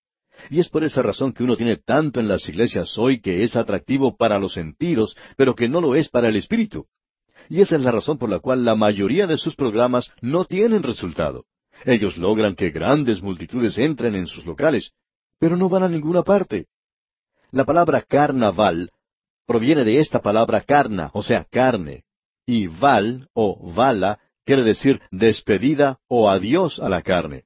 [0.50, 3.54] Y es por esa razón que uno tiene tanto en las iglesias hoy que es
[3.54, 6.86] atractivo para los sentidos, pero que no lo es para el espíritu.
[7.48, 10.82] Y esa es la razón por la cual la mayoría de sus programas no tienen
[10.82, 11.44] resultado.
[11.84, 14.92] Ellos logran que grandes multitudes entren en sus locales,
[15.38, 16.66] pero no van a ninguna parte.
[17.50, 18.90] La palabra carnaval
[19.46, 22.04] proviene de esta palabra carna, o sea, carne.
[22.44, 27.44] Y val o vala quiere decir despedida o adiós a la carne.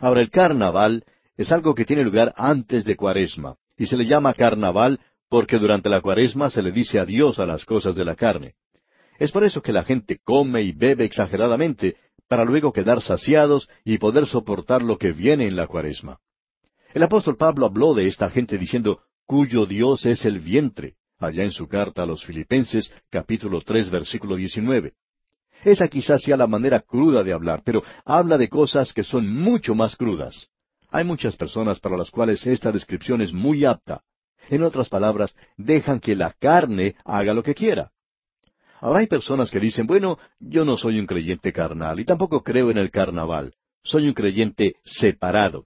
[0.00, 1.04] Ahora, el carnaval
[1.36, 5.88] es algo que tiene lugar antes de cuaresma, y se le llama carnaval porque durante
[5.88, 8.54] la cuaresma se le dice adiós a las cosas de la carne.
[9.22, 11.94] Es por eso que la gente come y bebe exageradamente,
[12.26, 16.18] para luego quedar saciados y poder soportar lo que viene en la cuaresma.
[16.92, 21.52] El apóstol Pablo habló de esta gente diciendo, cuyo Dios es el vientre allá en
[21.52, 24.94] su carta a los Filipenses, capítulo tres, versículo diecinueve.
[25.62, 29.76] Esa quizás sea la manera cruda de hablar, pero habla de cosas que son mucho
[29.76, 30.48] más crudas.
[30.90, 34.02] Hay muchas personas para las cuales esta descripción es muy apta.
[34.50, 37.92] En otras palabras, dejan que la carne haga lo que quiera.
[38.82, 42.70] Ahora hay personas que dicen, bueno, yo no soy un creyente carnal y tampoco creo
[42.70, 43.54] en el carnaval.
[43.82, 45.64] Soy un creyente separado.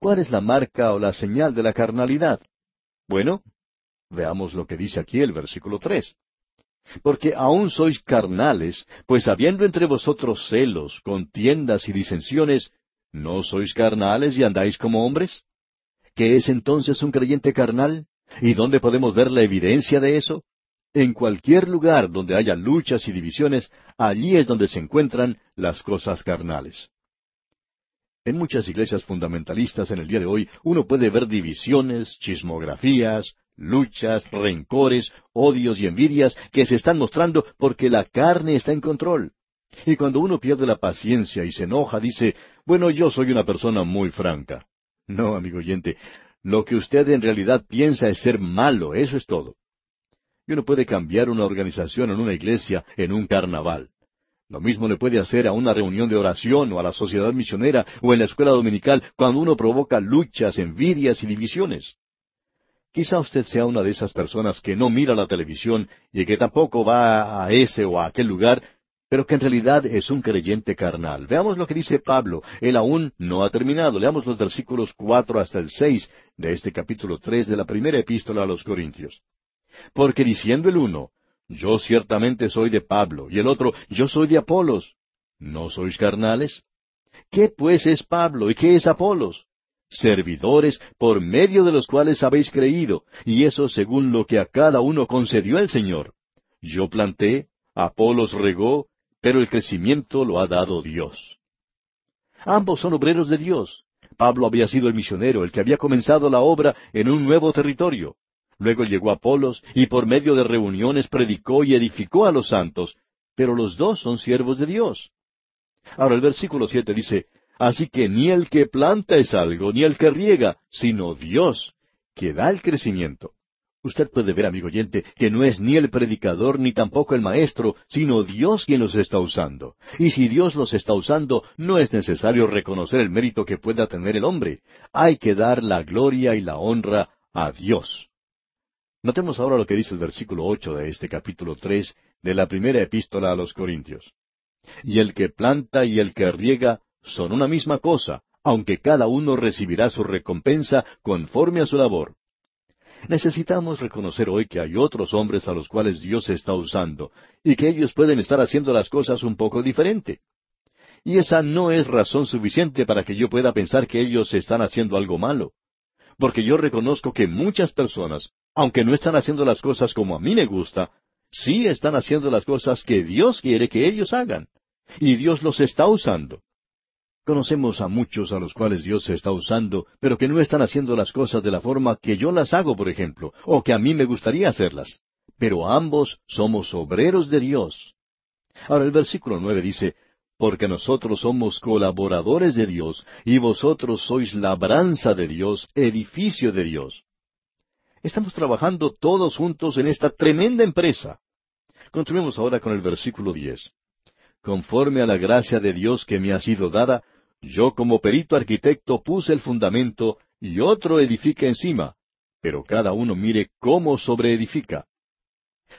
[0.00, 2.40] ¿Cuál es la marca o la señal de la carnalidad?
[3.06, 3.42] Bueno,
[4.10, 6.14] Veamos lo que dice aquí el versículo tres.
[7.02, 12.72] Porque aún sois carnales, pues habiendo entre vosotros celos, contiendas y disensiones,
[13.12, 15.42] ¿no sois carnales y andáis como hombres?
[16.14, 18.06] ¿Qué es entonces un creyente carnal?
[18.40, 20.44] ¿Y dónde podemos ver la evidencia de eso?
[20.94, 26.22] En cualquier lugar donde haya luchas y divisiones, allí es donde se encuentran las cosas
[26.22, 26.88] carnales.
[28.24, 34.30] En muchas iglesias fundamentalistas en el día de hoy uno puede ver divisiones, chismografías, luchas,
[34.30, 39.32] rencores, odios y envidias que se están mostrando porque la carne está en control.
[39.86, 43.84] Y cuando uno pierde la paciencia y se enoja, dice, bueno, yo soy una persona
[43.84, 44.66] muy franca.
[45.06, 45.96] No, amigo oyente,
[46.42, 49.56] lo que usted en realidad piensa es ser malo, eso es todo.
[50.48, 53.90] Y uno puede cambiar una organización en una iglesia en un carnaval.
[54.48, 57.84] Lo mismo le puede hacer a una reunión de oración o a la sociedad misionera
[58.00, 61.96] o en la escuela dominical cuando uno provoca luchas, envidias y divisiones.
[62.92, 66.82] Quizá usted sea una de esas personas que no mira la televisión y que tampoco
[66.82, 68.62] va a ese o a aquel lugar,
[69.10, 71.26] pero que en realidad es un creyente carnal.
[71.26, 72.42] Veamos lo que dice Pablo.
[72.62, 73.98] Él aún no ha terminado.
[73.98, 78.44] Leamos los versículos cuatro hasta el seis de este capítulo tres de la primera epístola
[78.44, 79.20] a los Corintios.
[79.92, 81.10] Porque diciendo el uno,
[81.48, 84.94] yo ciertamente soy de Pablo, y el otro, yo soy de Apolos,
[85.38, 86.62] ¿no sois carnales?
[87.30, 89.48] ¿Qué pues es Pablo y qué es Apolos?
[89.90, 94.80] servidores por medio de los cuales habéis creído, y eso según lo que a cada
[94.80, 96.14] uno concedió el Señor.
[96.60, 98.86] Yo planté, Apolos regó,
[99.20, 101.38] pero el crecimiento lo ha dado Dios.
[102.44, 103.84] Ambos son obreros de Dios.
[104.16, 108.16] Pablo había sido el misionero, el que había comenzado la obra en un nuevo territorio.
[108.58, 112.96] Luego llegó Apolos y por medio de reuniones predicó y edificó a los santos,
[113.34, 115.10] pero los dos son siervos de Dios.
[115.96, 117.26] Ahora el versículo siete dice,
[117.58, 121.74] Así que ni el que planta es algo, ni el que riega, sino Dios,
[122.14, 123.32] que da el crecimiento.
[123.82, 127.76] Usted puede ver, amigo oyente, que no es ni el predicador ni tampoco el maestro,
[127.88, 129.76] sino Dios quien los está usando.
[129.98, 134.16] Y si Dios los está usando, no es necesario reconocer el mérito que pueda tener
[134.16, 134.60] el hombre.
[134.92, 138.08] Hay que dar la gloria y la honra a Dios.
[139.08, 142.82] Notemos ahora lo que dice el versículo ocho de este capítulo tres de la primera
[142.82, 144.12] epístola a los Corintios.
[144.84, 149.34] Y el que planta y el que riega son una misma cosa, aunque cada uno
[149.34, 152.16] recibirá su recompensa conforme a su labor.
[153.08, 157.10] Necesitamos reconocer hoy que hay otros hombres a los cuales Dios está usando,
[157.42, 160.20] y que ellos pueden estar haciendo las cosas un poco diferente.
[161.02, 164.98] Y esa no es razón suficiente para que yo pueda pensar que ellos están haciendo
[164.98, 165.54] algo malo.
[166.18, 170.34] Porque yo reconozco que muchas personas, aunque no están haciendo las cosas como a mí
[170.34, 170.90] me gusta,
[171.30, 174.48] sí están haciendo las cosas que Dios quiere que ellos hagan.
[174.98, 176.42] Y Dios los está usando.
[177.24, 180.96] Conocemos a muchos a los cuales Dios se está usando, pero que no están haciendo
[180.96, 183.94] las cosas de la forma que yo las hago, por ejemplo, o que a mí
[183.94, 185.02] me gustaría hacerlas.
[185.38, 187.94] Pero ambos somos obreros de Dios.
[188.66, 189.94] Ahora el versículo nueve dice,
[190.36, 197.04] Porque nosotros somos colaboradores de Dios, y vosotros sois labranza de Dios, edificio de Dios.
[198.02, 201.18] Estamos trabajando todos juntos en esta tremenda empresa.
[201.90, 203.72] Continuemos ahora con el versículo diez.
[204.40, 207.02] Conforme a la gracia de Dios que me ha sido dada,
[207.42, 211.96] yo como perito arquitecto puse el fundamento y otro edifica encima,
[212.40, 214.86] pero cada uno mire cómo sobreedifica.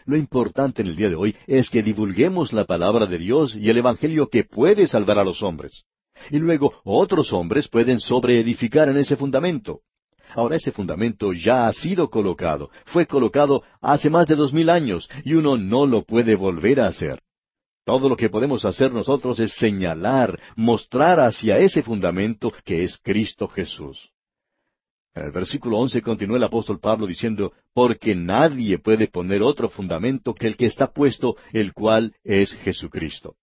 [0.05, 3.69] Lo importante en el día de hoy es que divulguemos la palabra de Dios y
[3.69, 5.83] el Evangelio que puede salvar a los hombres.
[6.29, 9.81] Y luego otros hombres pueden sobreedificar en ese fundamento.
[10.29, 15.09] Ahora ese fundamento ya ha sido colocado, fue colocado hace más de dos mil años,
[15.23, 17.21] y uno no lo puede volver a hacer.
[17.85, 23.47] Todo lo que podemos hacer nosotros es señalar, mostrar hacia ese fundamento que es Cristo
[23.47, 24.11] Jesús.
[25.15, 30.35] En el versículo once continúa el apóstol Pablo diciendo, porque nadie puede poner otro fundamento
[30.35, 33.35] que el que está puesto, el cual es Jesucristo.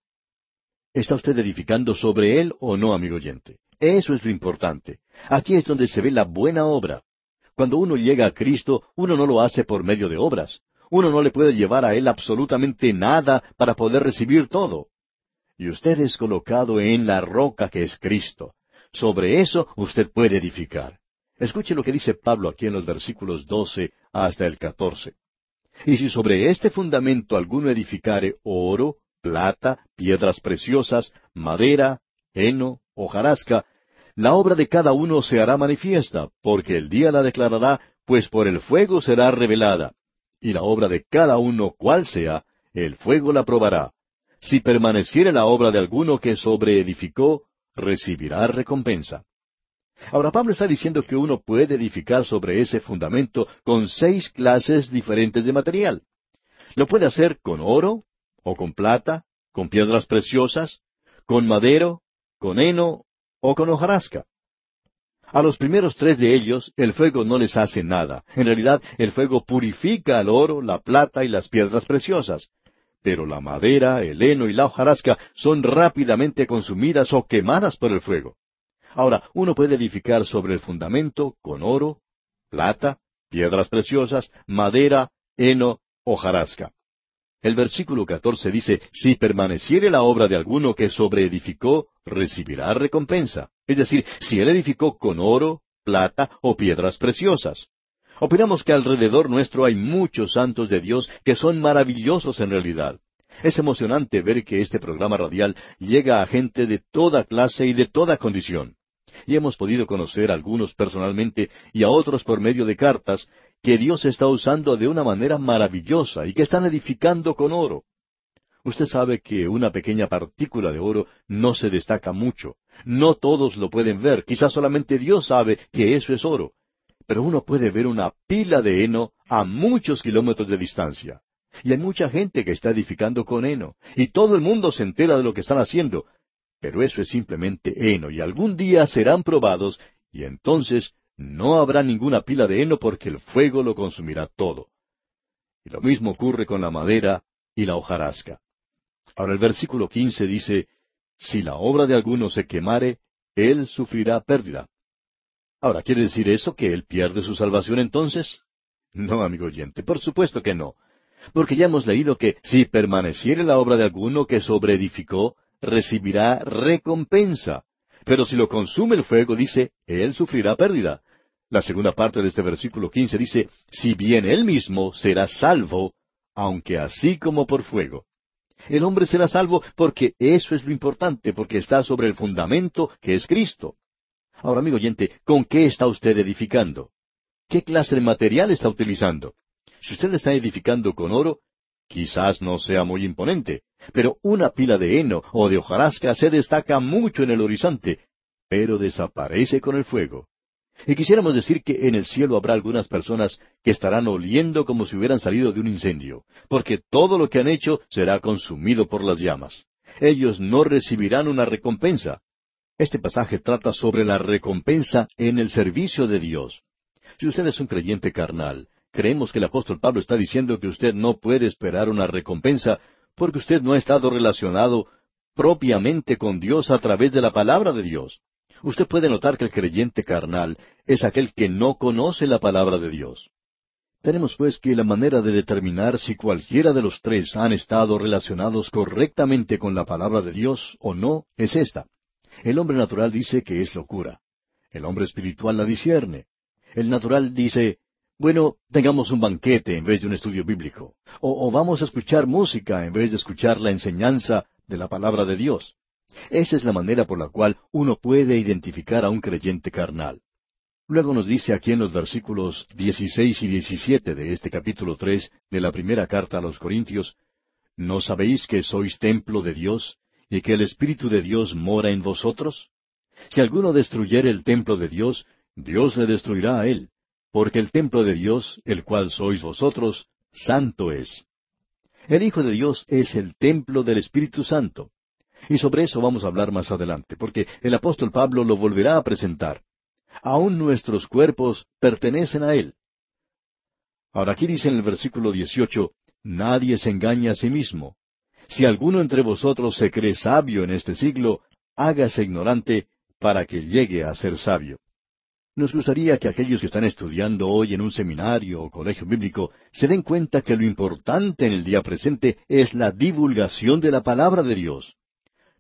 [0.95, 3.59] ¿Está usted edificando sobre él o no, amigo oyente?
[3.79, 5.01] Eso es lo importante.
[5.29, 7.03] Aquí es donde se ve la buena obra.
[7.55, 10.61] Cuando uno llega a Cristo, uno no lo hace por medio de obras.
[10.91, 14.89] Uno no le puede llevar a Él absolutamente nada para poder recibir todo.
[15.59, 18.55] Y usted es colocado en la roca que es Cristo.
[18.93, 20.99] Sobre eso usted puede edificar.
[21.39, 25.15] Escuche lo que dice Pablo aquí en los versículos doce hasta el catorce.
[25.85, 32.01] Y si sobre este fundamento alguno edificare oro, plata, piedras preciosas, madera,
[32.33, 33.65] heno, hojarasca,
[34.17, 38.49] la obra de cada uno se hará manifiesta, porque el día la declarará, pues por
[38.49, 39.93] el fuego será revelada
[40.41, 43.93] y la obra de cada uno cual sea, el fuego la probará.
[44.41, 47.43] Si permaneciere la obra de alguno que sobreedificó,
[47.75, 49.25] recibirá recompensa.
[50.13, 55.47] Ahora Pablo está diciendo que uno puede edificar sobre ese fundamento con seis clases diferentes
[55.47, 56.03] de material.
[56.75, 58.05] Lo puede hacer con oro,
[58.43, 60.81] o con plata, con piedras preciosas,
[61.25, 62.03] con madero,
[62.39, 63.05] con heno
[63.41, 64.25] o con hojarasca.
[65.27, 68.25] A los primeros tres de ellos el fuego no les hace nada.
[68.37, 72.49] En realidad el fuego purifica el oro, la plata y las piedras preciosas.
[73.03, 78.01] Pero la madera, el heno y la hojarasca son rápidamente consumidas o quemadas por el
[78.01, 78.37] fuego.
[78.95, 82.01] Ahora, uno puede edificar sobre el fundamento con oro,
[82.49, 86.73] plata, piedras preciosas, madera, heno, hojarasca.
[87.47, 93.51] El versículo catorce dice, Si permaneciere la obra de alguno que sobreedificó, recibirá recompensa.
[93.69, 97.69] Es decir, si él edificó con oro, plata o piedras preciosas.
[98.19, 102.99] Opinamos que alrededor nuestro hay muchos santos de Dios que son maravillosos en realidad.
[103.45, 107.87] Es emocionante ver que este programa radial llega a gente de toda clase y de
[107.87, 108.75] toda condición.
[109.25, 113.29] Y hemos podido conocer a algunos personalmente y a otros por medio de cartas
[113.67, 117.83] que Dios está usando de una manera maravillosa y que están edificando con oro.
[118.63, 122.55] Usted sabe que una pequeña partícula de oro no se destaca mucho.
[122.85, 124.25] No todos lo pueden ver.
[124.25, 126.53] Quizás solamente Dios sabe que eso es oro.
[127.09, 131.23] Pero uno puede ver una pila de heno a muchos kilómetros de distancia.
[131.65, 133.75] Y hay mucha gente que está edificando con heno.
[133.97, 136.05] Y todo el mundo se entera de lo que están haciendo.
[136.61, 138.13] Pero eso es simplemente heno.
[138.13, 139.81] Y algún día serán probados.
[140.13, 144.69] Y entonces no habrá ninguna pila de heno porque el fuego lo consumirá todo.
[145.65, 148.41] Y lo mismo ocurre con la madera y la hojarasca.
[149.17, 150.69] Ahora el versículo quince dice,
[151.17, 152.99] Si la obra de alguno se quemare,
[153.35, 154.69] él sufrirá pérdida.
[155.61, 158.41] Ahora, ¿quiere decir eso que él pierde su salvación entonces?
[158.93, 160.75] No, amigo oyente, por supuesto que no.
[161.33, 167.65] Porque ya hemos leído que si permaneciere la obra de alguno que sobreedificó, recibirá recompensa.
[168.05, 171.03] Pero si lo consume el fuego, dice, él sufrirá pérdida.
[171.57, 175.95] La segunda parte de este versículo quince dice, si bien él mismo será salvo,
[176.35, 178.05] aunque así como por fuego.
[178.69, 183.15] El hombre será salvo porque eso es lo importante, porque está sobre el fundamento que
[183.15, 183.77] es Cristo.
[184.35, 186.91] Ahora, amigo oyente, ¿con qué está usted edificando?
[187.49, 189.33] ¿Qué clase de material está utilizando?
[189.81, 191.39] Si usted está edificando con oro,
[191.89, 193.63] quizás no sea muy imponente,
[193.95, 198.01] pero una pila de heno o de hojarasca se destaca mucho en el horizonte,
[198.47, 200.29] pero desaparece con el fuego.
[200.87, 204.97] Y quisiéramos decir que en el cielo habrá algunas personas que estarán oliendo como si
[204.97, 209.19] hubieran salido de un incendio, porque todo lo que han hecho será consumido por las
[209.19, 209.67] llamas.
[210.01, 212.21] Ellos no recibirán una recompensa.
[212.79, 216.63] Este pasaje trata sobre la recompensa en el servicio de Dios.
[217.19, 220.93] Si usted es un creyente carnal, creemos que el apóstol Pablo está diciendo que usted
[220.93, 222.79] no puede esperar una recompensa
[223.15, 224.87] porque usted no ha estado relacionado
[225.35, 228.21] propiamente con Dios a través de la palabra de Dios.
[228.63, 232.91] Usted puede notar que el creyente carnal es aquel que no conoce la palabra de
[232.91, 233.31] Dios.
[234.03, 238.71] Tenemos pues que la manera de determinar si cualquiera de los tres han estado relacionados
[238.71, 241.87] correctamente con la palabra de Dios o no es esta.
[242.45, 244.21] El hombre natural dice que es locura.
[244.71, 246.27] El hombre espiritual la discierne.
[246.75, 247.79] El natural dice,
[248.19, 250.95] bueno, tengamos un banquete en vez de un estudio bíblico.
[251.21, 255.25] O, o, vamos a escuchar música en vez de escuchar la enseñanza de la palabra
[255.25, 255.75] de Dios.
[256.31, 260.21] Esa es la manera por la cual uno puede identificar a un creyente carnal.
[260.89, 265.61] Luego nos dice aquí en los versículos 16 y 17 de este capítulo 3 de
[265.61, 267.17] la primera carta a los Corintios,
[267.77, 269.99] ¿No sabéis que sois templo de Dios
[270.31, 272.71] y que el Espíritu de Dios mora en vosotros?
[273.29, 276.89] Si alguno destruyere el templo de Dios, Dios le destruirá a él,
[277.33, 281.27] porque el templo de Dios, el cual sois vosotros, santo es.
[282.09, 284.91] El Hijo de Dios es el templo del Espíritu Santo.
[285.49, 289.03] Y sobre eso vamos a hablar más adelante, porque el apóstol Pablo lo volverá a
[289.03, 289.63] presentar.
[290.23, 292.75] Aún nuestros cuerpos pertenecen a Él.
[294.13, 295.91] Ahora aquí dice en el versículo 18,
[296.25, 297.97] Nadie se engaña a sí mismo.
[298.49, 301.43] Si alguno entre vosotros se cree sabio en este siglo,
[301.77, 302.89] hágase ignorante
[303.19, 304.79] para que llegue a ser sabio.
[305.55, 309.89] Nos gustaría que aquellos que están estudiando hoy en un seminario o colegio bíblico se
[309.89, 314.43] den cuenta que lo importante en el día presente es la divulgación de la palabra
[314.43, 314.97] de Dios.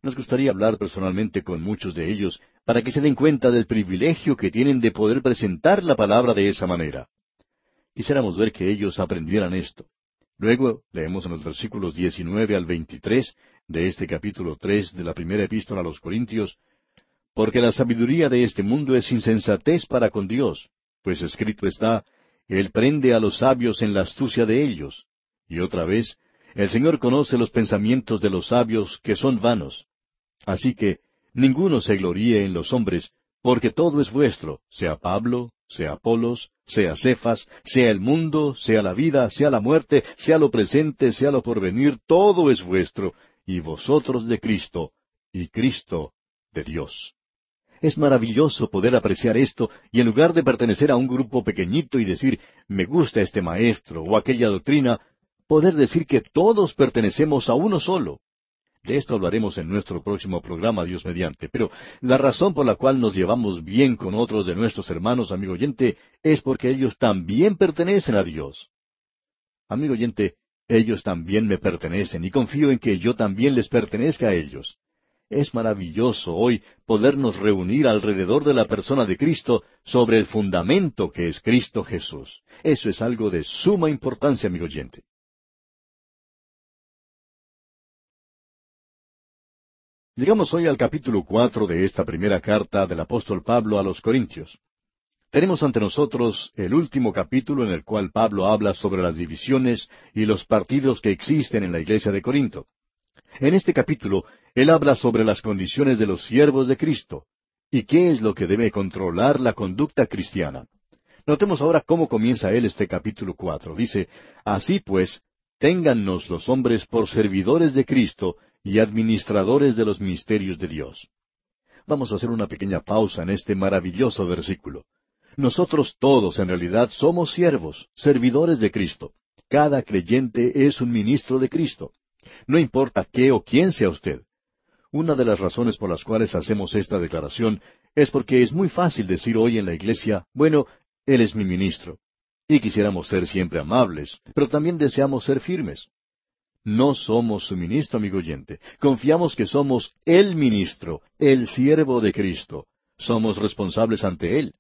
[0.02, 4.36] Nos gustaría hablar personalmente con muchos de ellos para que se den cuenta del privilegio
[4.36, 7.08] que tienen de poder presentar la palabra de esa manera.
[7.94, 9.86] Quisiéramos ver que ellos aprendieran esto.
[10.38, 13.34] Luego leemos en los versículos 19 al 23
[13.68, 16.58] de este capítulo 3 de la primera epístola a los Corintios,
[17.34, 20.68] porque la sabiduría de este mundo es insensatez para con Dios,
[21.02, 22.04] pues escrito está,
[22.48, 25.06] Él prende a los sabios en la astucia de ellos.
[25.48, 26.18] Y otra vez,
[26.56, 29.84] el Señor conoce los pensamientos de los sabios que son vanos.
[30.46, 31.00] Así que
[31.34, 33.10] ninguno se gloríe en los hombres,
[33.42, 38.94] porque todo es vuestro, sea Pablo, sea Apolos, sea Cefas, sea el mundo, sea la
[38.94, 43.12] vida, sea la muerte, sea lo presente, sea lo porvenir, todo es vuestro,
[43.44, 44.92] y vosotros de Cristo,
[45.32, 46.14] y Cristo
[46.52, 47.12] de Dios.
[47.82, 52.06] Es maravilloso poder apreciar esto y en lugar de pertenecer a un grupo pequeñito y
[52.06, 54.98] decir, me gusta este maestro o aquella doctrina,
[55.46, 58.20] poder decir que todos pertenecemos a uno solo.
[58.86, 61.48] De esto hablaremos en nuestro próximo programa, Dios mediante.
[61.48, 61.70] Pero
[62.00, 65.96] la razón por la cual nos llevamos bien con otros de nuestros hermanos, amigo oyente,
[66.22, 68.70] es porque ellos también pertenecen a Dios.
[69.68, 70.36] Amigo oyente,
[70.68, 74.78] ellos también me pertenecen y confío en que yo también les pertenezca a ellos.
[75.28, 81.28] Es maravilloso hoy podernos reunir alrededor de la persona de Cristo sobre el fundamento que
[81.28, 82.42] es Cristo Jesús.
[82.62, 85.02] Eso es algo de suma importancia, amigo oyente.
[90.18, 94.58] Llegamos hoy al capítulo cuatro de esta primera carta del apóstol Pablo a los Corintios.
[95.30, 100.24] Tenemos ante nosotros el último capítulo en el cual Pablo habla sobre las divisiones y
[100.24, 102.66] los partidos que existen en la iglesia de Corinto.
[103.40, 107.26] En este capítulo, él habla sobre las condiciones de los siervos de Cristo
[107.70, 110.64] y qué es lo que debe controlar la conducta cristiana.
[111.26, 113.74] Notemos ahora cómo comienza él este capítulo cuatro.
[113.76, 114.08] Dice,
[114.46, 115.20] Así pues,
[115.58, 118.36] téngannos los hombres por servidores de Cristo
[118.66, 121.08] y administradores de los misterios de Dios.
[121.86, 124.86] Vamos a hacer una pequeña pausa en este maravilloso versículo.
[125.36, 129.12] Nosotros todos en realidad somos siervos, servidores de Cristo.
[129.48, 131.92] Cada creyente es un ministro de Cristo.
[132.48, 134.22] No importa qué o quién sea usted.
[134.90, 137.62] Una de las razones por las cuales hacemos esta declaración
[137.94, 140.66] es porque es muy fácil decir hoy en la iglesia, bueno,
[141.06, 142.00] Él es mi ministro.
[142.48, 145.86] Y quisiéramos ser siempre amables, pero también deseamos ser firmes.
[146.66, 148.58] No somos su ministro, amigo oyente.
[148.80, 152.66] Confiamos que somos el ministro, el siervo de Cristo.
[152.98, 154.52] Somos responsables ante Él.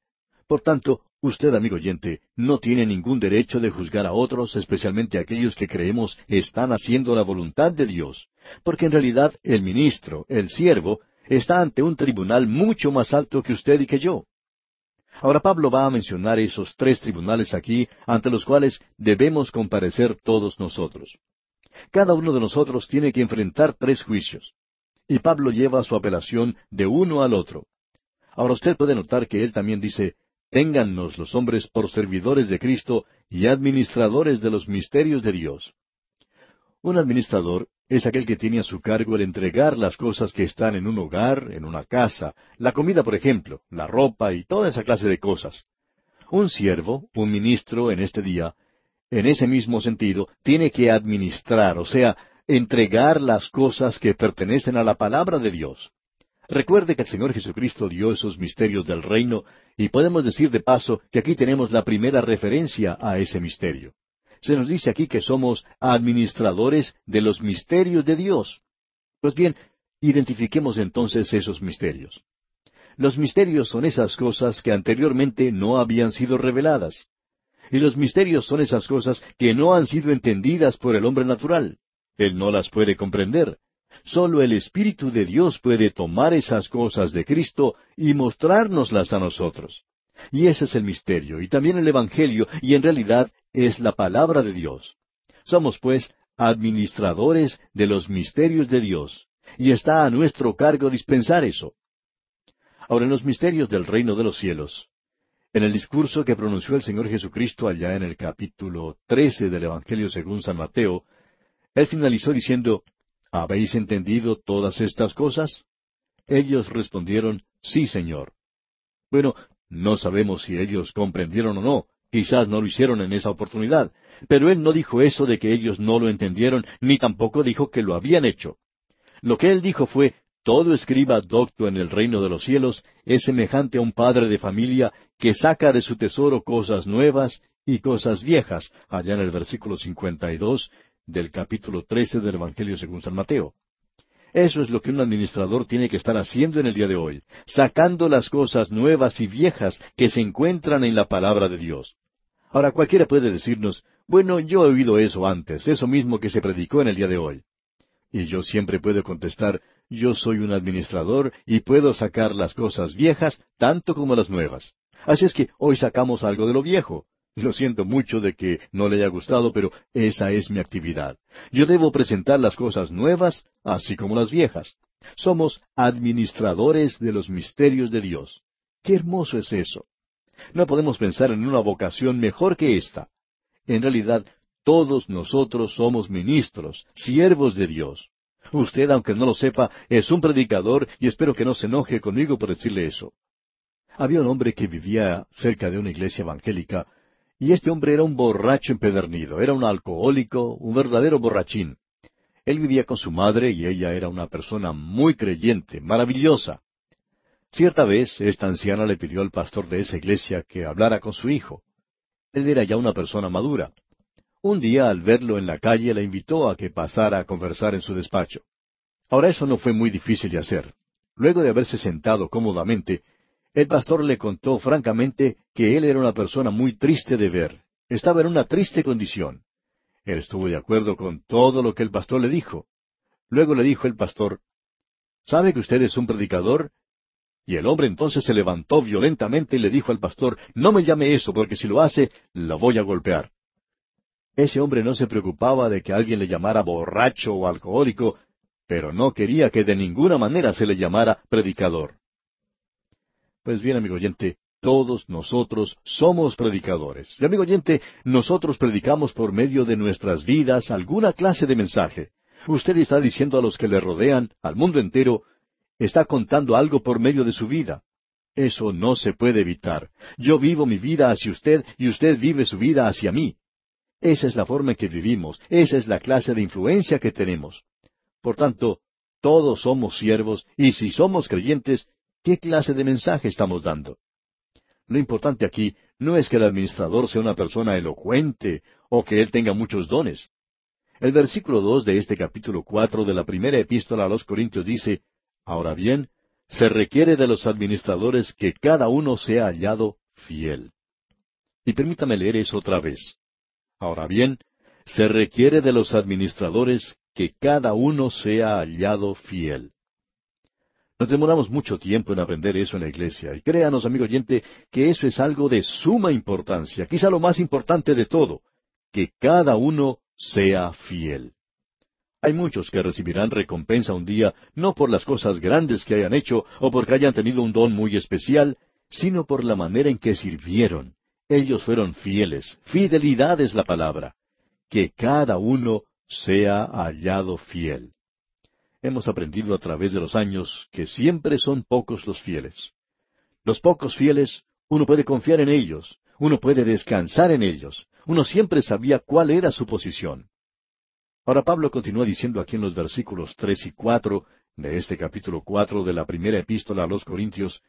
[0.46, 5.56] Por tanto, usted, amigo oyente, no tiene ningún derecho de juzgar a otros, especialmente aquellos
[5.56, 8.28] que creemos están haciendo la voluntad de Dios,
[8.62, 13.52] porque en realidad el ministro, el siervo, está ante un tribunal mucho más alto que
[13.52, 14.26] usted y que yo.
[15.20, 20.60] Ahora Pablo va a mencionar esos tres tribunales aquí ante los cuales debemos comparecer todos
[20.60, 21.18] nosotros.
[21.90, 24.54] Cada uno de nosotros tiene que enfrentar tres juicios.
[25.08, 27.66] Y Pablo lleva su apelación de uno al otro.
[28.32, 30.16] Ahora usted puede notar que él también dice,
[30.50, 35.74] Téngannos los hombres por servidores de Cristo y administradores de los misterios de Dios.
[36.82, 40.76] Un administrador es aquel que tiene a su cargo el entregar las cosas que están
[40.76, 44.84] en un hogar, en una casa, la comida, por ejemplo, la ropa y toda esa
[44.84, 45.64] clase de cosas.
[46.30, 48.54] Un siervo, un ministro en este día,
[49.10, 54.84] en ese mismo sentido, tiene que administrar, o sea, entregar las cosas que pertenecen a
[54.84, 55.90] la palabra de Dios.
[56.48, 59.44] Recuerde que el Señor Jesucristo dio esos misterios del reino
[59.76, 63.94] y podemos decir de paso que aquí tenemos la primera referencia a ese misterio.
[64.40, 68.60] Se nos dice aquí que somos administradores de los misterios de Dios.
[69.20, 69.56] Pues bien,
[70.00, 72.22] identifiquemos entonces esos misterios.
[72.96, 77.08] Los misterios son esas cosas que anteriormente no habían sido reveladas.
[77.70, 81.78] Y los misterios son esas cosas que no han sido entendidas por el hombre natural.
[82.16, 83.58] Él no las puede comprender.
[84.04, 89.84] Solo el Espíritu de Dios puede tomar esas cosas de Cristo y mostrárnoslas a nosotros.
[90.30, 94.42] Y ese es el misterio, y también el Evangelio, y en realidad es la palabra
[94.42, 94.96] de Dios.
[95.44, 99.26] Somos, pues, administradores de los misterios de Dios,
[99.58, 101.74] y está a nuestro cargo dispensar eso.
[102.88, 104.88] Ahora, en los misterios del reino de los cielos,
[105.56, 110.10] en el discurso que pronunció el Señor Jesucristo allá en el capítulo trece del Evangelio
[110.10, 111.04] según San Mateo,
[111.74, 112.82] Él finalizó diciendo,
[113.32, 115.64] ¿Habéis entendido todas estas cosas?
[116.26, 118.34] Ellos respondieron, Sí, Señor.
[119.10, 119.34] Bueno,
[119.70, 123.92] no sabemos si ellos comprendieron o no, quizás no lo hicieron en esa oportunidad,
[124.28, 127.80] pero Él no dijo eso de que ellos no lo entendieron, ni tampoco dijo que
[127.80, 128.58] lo habían hecho.
[129.22, 130.16] Lo que Él dijo fue,
[130.46, 134.38] todo escriba docto en el reino de los cielos es semejante a un padre de
[134.38, 139.76] familia que saca de su tesoro cosas nuevas y cosas viejas, allá en el versículo
[139.76, 140.70] 52
[141.04, 143.54] del capítulo 13 del Evangelio según San Mateo.
[144.32, 147.22] Eso es lo que un administrador tiene que estar haciendo en el día de hoy,
[147.46, 151.96] sacando las cosas nuevas y viejas que se encuentran en la palabra de Dios.
[152.52, 156.82] Ahora cualquiera puede decirnos, bueno, yo he oído eso antes, eso mismo que se predicó
[156.82, 157.42] en el día de hoy.
[158.12, 163.40] Y yo siempre puedo contestar, yo soy un administrador y puedo sacar las cosas viejas
[163.58, 164.74] tanto como las nuevas.
[165.04, 167.06] Así es que hoy sacamos algo de lo viejo.
[167.36, 171.18] Lo siento mucho de que no le haya gustado, pero esa es mi actividad.
[171.52, 174.76] Yo debo presentar las cosas nuevas, así como las viejas.
[175.16, 178.42] Somos administradores de los misterios de Dios.
[178.82, 179.84] Qué hermoso es eso.
[180.54, 183.08] No podemos pensar en una vocación mejor que esta.
[183.66, 184.24] En realidad,
[184.64, 188.08] todos nosotros somos ministros, siervos de Dios.
[188.52, 192.38] Usted, aunque no lo sepa, es un predicador y espero que no se enoje conmigo
[192.38, 193.12] por decirle eso.
[193.96, 196.84] Había un hombre que vivía cerca de una iglesia evangélica
[197.38, 201.76] y este hombre era un borracho empedernido, era un alcohólico, un verdadero borrachín.
[202.44, 206.62] Él vivía con su madre y ella era una persona muy creyente, maravillosa.
[207.52, 211.28] Cierta vez esta anciana le pidió al pastor de esa iglesia que hablara con su
[211.28, 211.62] hijo.
[212.32, 213.72] Él era ya una persona madura.
[214.46, 217.80] Un día, al verlo en la calle, le invitó a que pasara a conversar en
[217.80, 218.42] su despacho.
[219.10, 220.72] Ahora eso no fue muy difícil de hacer.
[221.16, 223.02] Luego de haberse sentado cómodamente,
[223.54, 227.64] el pastor le contó francamente que él era una persona muy triste de ver.
[227.88, 229.42] Estaba en una triste condición.
[230.04, 232.66] Él estuvo de acuerdo con todo lo que el pastor le dijo.
[233.28, 234.38] Luego le dijo el pastor,
[235.24, 236.70] ¿Sabe que usted es un predicador?
[237.46, 241.14] Y el hombre entonces se levantó violentamente y le dijo al pastor, No me llame
[241.14, 243.32] eso, porque si lo hace, lo voy a golpear.
[244.36, 248.16] Ese hombre no se preocupaba de que alguien le llamara borracho o alcohólico,
[248.68, 251.94] pero no quería que de ninguna manera se le llamara predicador.
[253.42, 257.08] Pues bien, amigo oyente, todos nosotros somos predicadores.
[257.18, 262.10] Y amigo oyente, nosotros predicamos por medio de nuestras vidas alguna clase de mensaje.
[262.46, 265.22] Usted está diciendo a los que le rodean, al mundo entero,
[265.78, 267.82] está contando algo por medio de su vida.
[268.34, 269.88] Eso no se puede evitar.
[270.18, 273.36] Yo vivo mi vida hacia usted y usted vive su vida hacia mí.
[274.06, 277.64] Esa es la forma en que vivimos, esa es la clase de influencia que tenemos.
[278.22, 278.78] Por tanto,
[279.20, 281.88] todos somos siervos y si somos creyentes,
[282.22, 283.98] ¿qué clase de mensaje estamos dando?
[284.86, 289.32] Lo importante aquí no es que el administrador sea una persona elocuente o que él
[289.32, 290.28] tenga muchos dones.
[291.00, 295.02] El versículo dos de este capítulo cuatro de la primera epístola a los Corintios dice,
[295.44, 296.10] Ahora bien,
[296.46, 300.70] se requiere de los administradores que cada uno sea hallado fiel.
[301.64, 303.18] Y permítame leer eso otra vez.
[303.78, 304.38] Ahora bien,
[304.84, 309.72] se requiere de los administradores que cada uno sea hallado fiel.
[310.98, 314.88] Nos demoramos mucho tiempo en aprender eso en la iglesia, y créanos, amigo oyente, que
[314.88, 318.40] eso es algo de suma importancia, quizá lo más importante de todo,
[318.92, 321.32] que cada uno sea fiel.
[322.22, 326.44] Hay muchos que recibirán recompensa un día no por las cosas grandes que hayan hecho
[326.60, 328.56] o porque hayan tenido un don muy especial,
[328.88, 330.95] sino por la manera en que sirvieron.
[331.28, 332.58] Ellos fueron fieles.
[332.64, 334.14] Fidelidad es la palabra.
[334.68, 337.92] Que cada uno sea hallado fiel.
[338.82, 342.72] Hemos aprendido a través de los años que siempre son pocos los fieles.
[343.44, 348.62] Los pocos fieles, uno puede confiar en ellos, uno puede descansar en ellos, uno siempre
[348.62, 350.28] sabía cuál era su posición.
[351.24, 355.84] Ahora Pablo continúa diciendo aquí en los versículos tres y cuatro de este capítulo cuatro
[355.84, 357.62] de la primera epístola a los Corintios,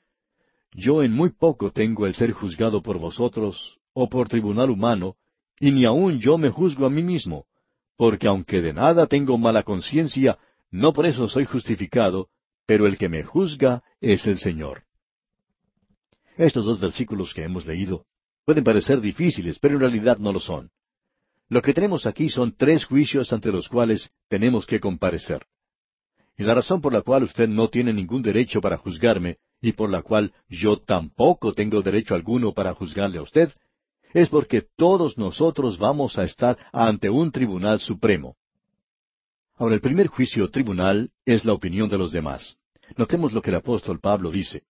[0.74, 5.16] Yo en muy poco tengo el ser juzgado por vosotros, o por tribunal humano,
[5.60, 7.46] y ni aun yo me juzgo a mí mismo,
[7.96, 10.38] porque aunque de nada tengo mala conciencia,
[10.70, 12.30] no por eso soy justificado,
[12.66, 14.84] pero el que me juzga es el Señor.
[16.38, 18.06] Estos dos versículos que hemos leído
[18.46, 20.70] pueden parecer difíciles, pero en realidad no lo son.
[21.50, 25.46] Lo que tenemos aquí son tres juicios ante los cuales tenemos que comparecer.
[26.38, 29.90] Y la razón por la cual usted no tiene ningún derecho para juzgarme, y por
[29.90, 33.52] la cual yo tampoco tengo derecho alguno para juzgarle a usted,
[34.14, 38.36] es porque todos nosotros vamos a estar ante un tribunal supremo.
[39.56, 42.58] Ahora, el primer juicio tribunal es la opinión de los demás.
[42.96, 44.64] Notemos lo que el apóstol Pablo dice.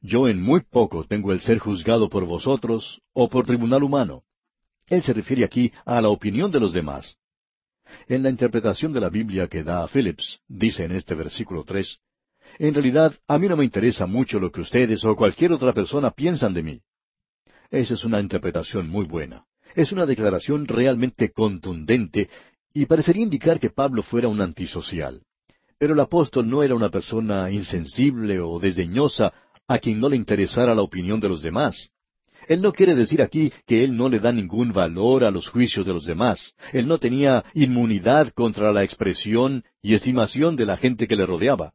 [0.00, 4.22] Yo en muy poco tengo el ser juzgado por vosotros o por tribunal humano.
[4.86, 7.16] Él se refiere aquí a la opinión de los demás.
[8.06, 11.98] En la interpretación de la Biblia que da a Phillips, dice en este versículo tres,
[12.58, 16.10] En realidad, a mí no me interesa mucho lo que ustedes o cualquier otra persona
[16.10, 16.80] piensan de mí.
[17.70, 19.44] Esa es una interpretación muy buena.
[19.76, 22.28] Es una declaración realmente contundente
[22.74, 25.22] y parecería indicar que Pablo fuera un antisocial.
[25.78, 29.32] Pero el apóstol no era una persona insensible o desdeñosa
[29.68, 31.92] a quien no le interesara la opinión de los demás.
[32.48, 35.86] Él no quiere decir aquí que él no le da ningún valor a los juicios
[35.86, 36.54] de los demás.
[36.72, 41.74] Él no tenía inmunidad contra la expresión y estimación de la gente que le rodeaba.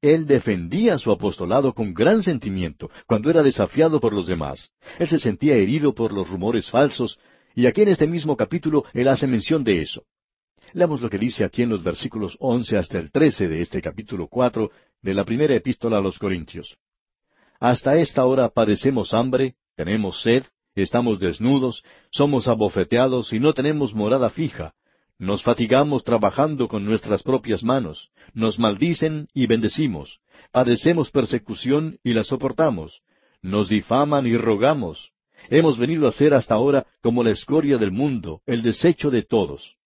[0.00, 4.70] Él defendía su apostolado con gran sentimiento cuando era desafiado por los demás.
[4.98, 7.18] Él se sentía herido por los rumores falsos,
[7.54, 10.04] y aquí en este mismo capítulo él hace mención de eso.
[10.72, 14.28] Leamos lo que dice aquí en los versículos once hasta el trece de este capítulo
[14.28, 14.70] cuatro
[15.02, 16.76] de la primera epístola a los Corintios.
[17.60, 24.30] Hasta esta hora padecemos hambre, tenemos sed, estamos desnudos, somos abofeteados y no tenemos morada
[24.30, 24.74] fija.
[25.18, 32.24] Nos fatigamos trabajando con nuestras propias manos, nos maldicen y bendecimos, padecemos persecución y la
[32.24, 33.02] soportamos,
[33.40, 35.12] nos difaman y rogamos.
[35.50, 39.76] Hemos venido a ser hasta ahora como la escoria del mundo, el desecho de todos.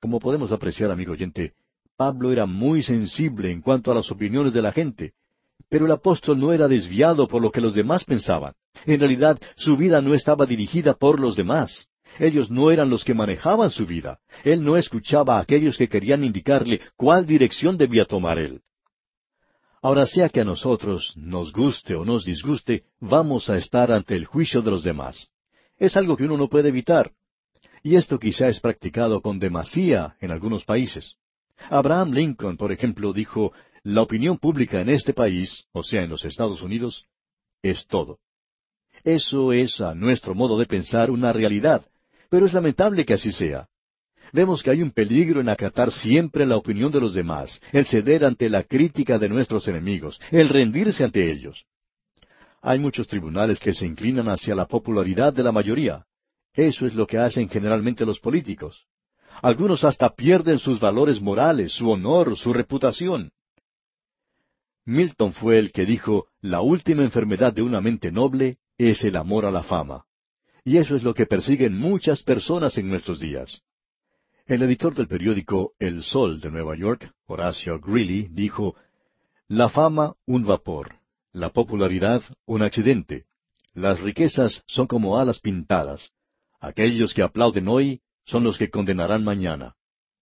[0.00, 1.54] Como podemos apreciar, amigo oyente,
[1.96, 5.14] Pablo era muy sensible en cuanto a las opiniones de la gente,
[5.68, 8.52] pero el apóstol no era desviado por lo que los demás pensaban.
[8.84, 11.88] En realidad, su vida no estaba dirigida por los demás.
[12.18, 14.20] Ellos no eran los que manejaban su vida.
[14.44, 18.60] Él no escuchaba a aquellos que querían indicarle cuál dirección debía tomar él.
[19.80, 24.26] Ahora sea que a nosotros, nos guste o nos disguste, vamos a estar ante el
[24.26, 25.28] juicio de los demás.
[25.76, 27.10] Es algo que uno no puede evitar.
[27.82, 31.16] Y esto quizá es practicado con demasía en algunos países.
[31.68, 33.52] Abraham Lincoln, por ejemplo, dijo,
[33.82, 37.06] la opinión pública en este país, o sea, en los Estados Unidos,
[37.62, 38.20] es todo.
[39.02, 41.84] Eso es, a nuestro modo de pensar, una realidad,
[42.32, 43.68] pero es lamentable que así sea.
[44.32, 48.24] Vemos que hay un peligro en acatar siempre la opinión de los demás, el ceder
[48.24, 51.66] ante la crítica de nuestros enemigos, el rendirse ante ellos.
[52.62, 56.06] Hay muchos tribunales que se inclinan hacia la popularidad de la mayoría.
[56.54, 58.86] Eso es lo que hacen generalmente los políticos.
[59.42, 63.30] Algunos hasta pierden sus valores morales, su honor, su reputación.
[64.86, 69.44] Milton fue el que dijo, la última enfermedad de una mente noble es el amor
[69.44, 70.06] a la fama.
[70.64, 73.62] Y eso es lo que persiguen muchas personas en nuestros días.
[74.46, 78.76] El editor del periódico El Sol de Nueva York, Horacio Greeley, dijo,
[79.48, 80.96] La fama un vapor,
[81.32, 83.26] la popularidad un accidente,
[83.74, 86.10] las riquezas son como alas pintadas,
[86.60, 89.74] aquellos que aplauden hoy son los que condenarán mañana.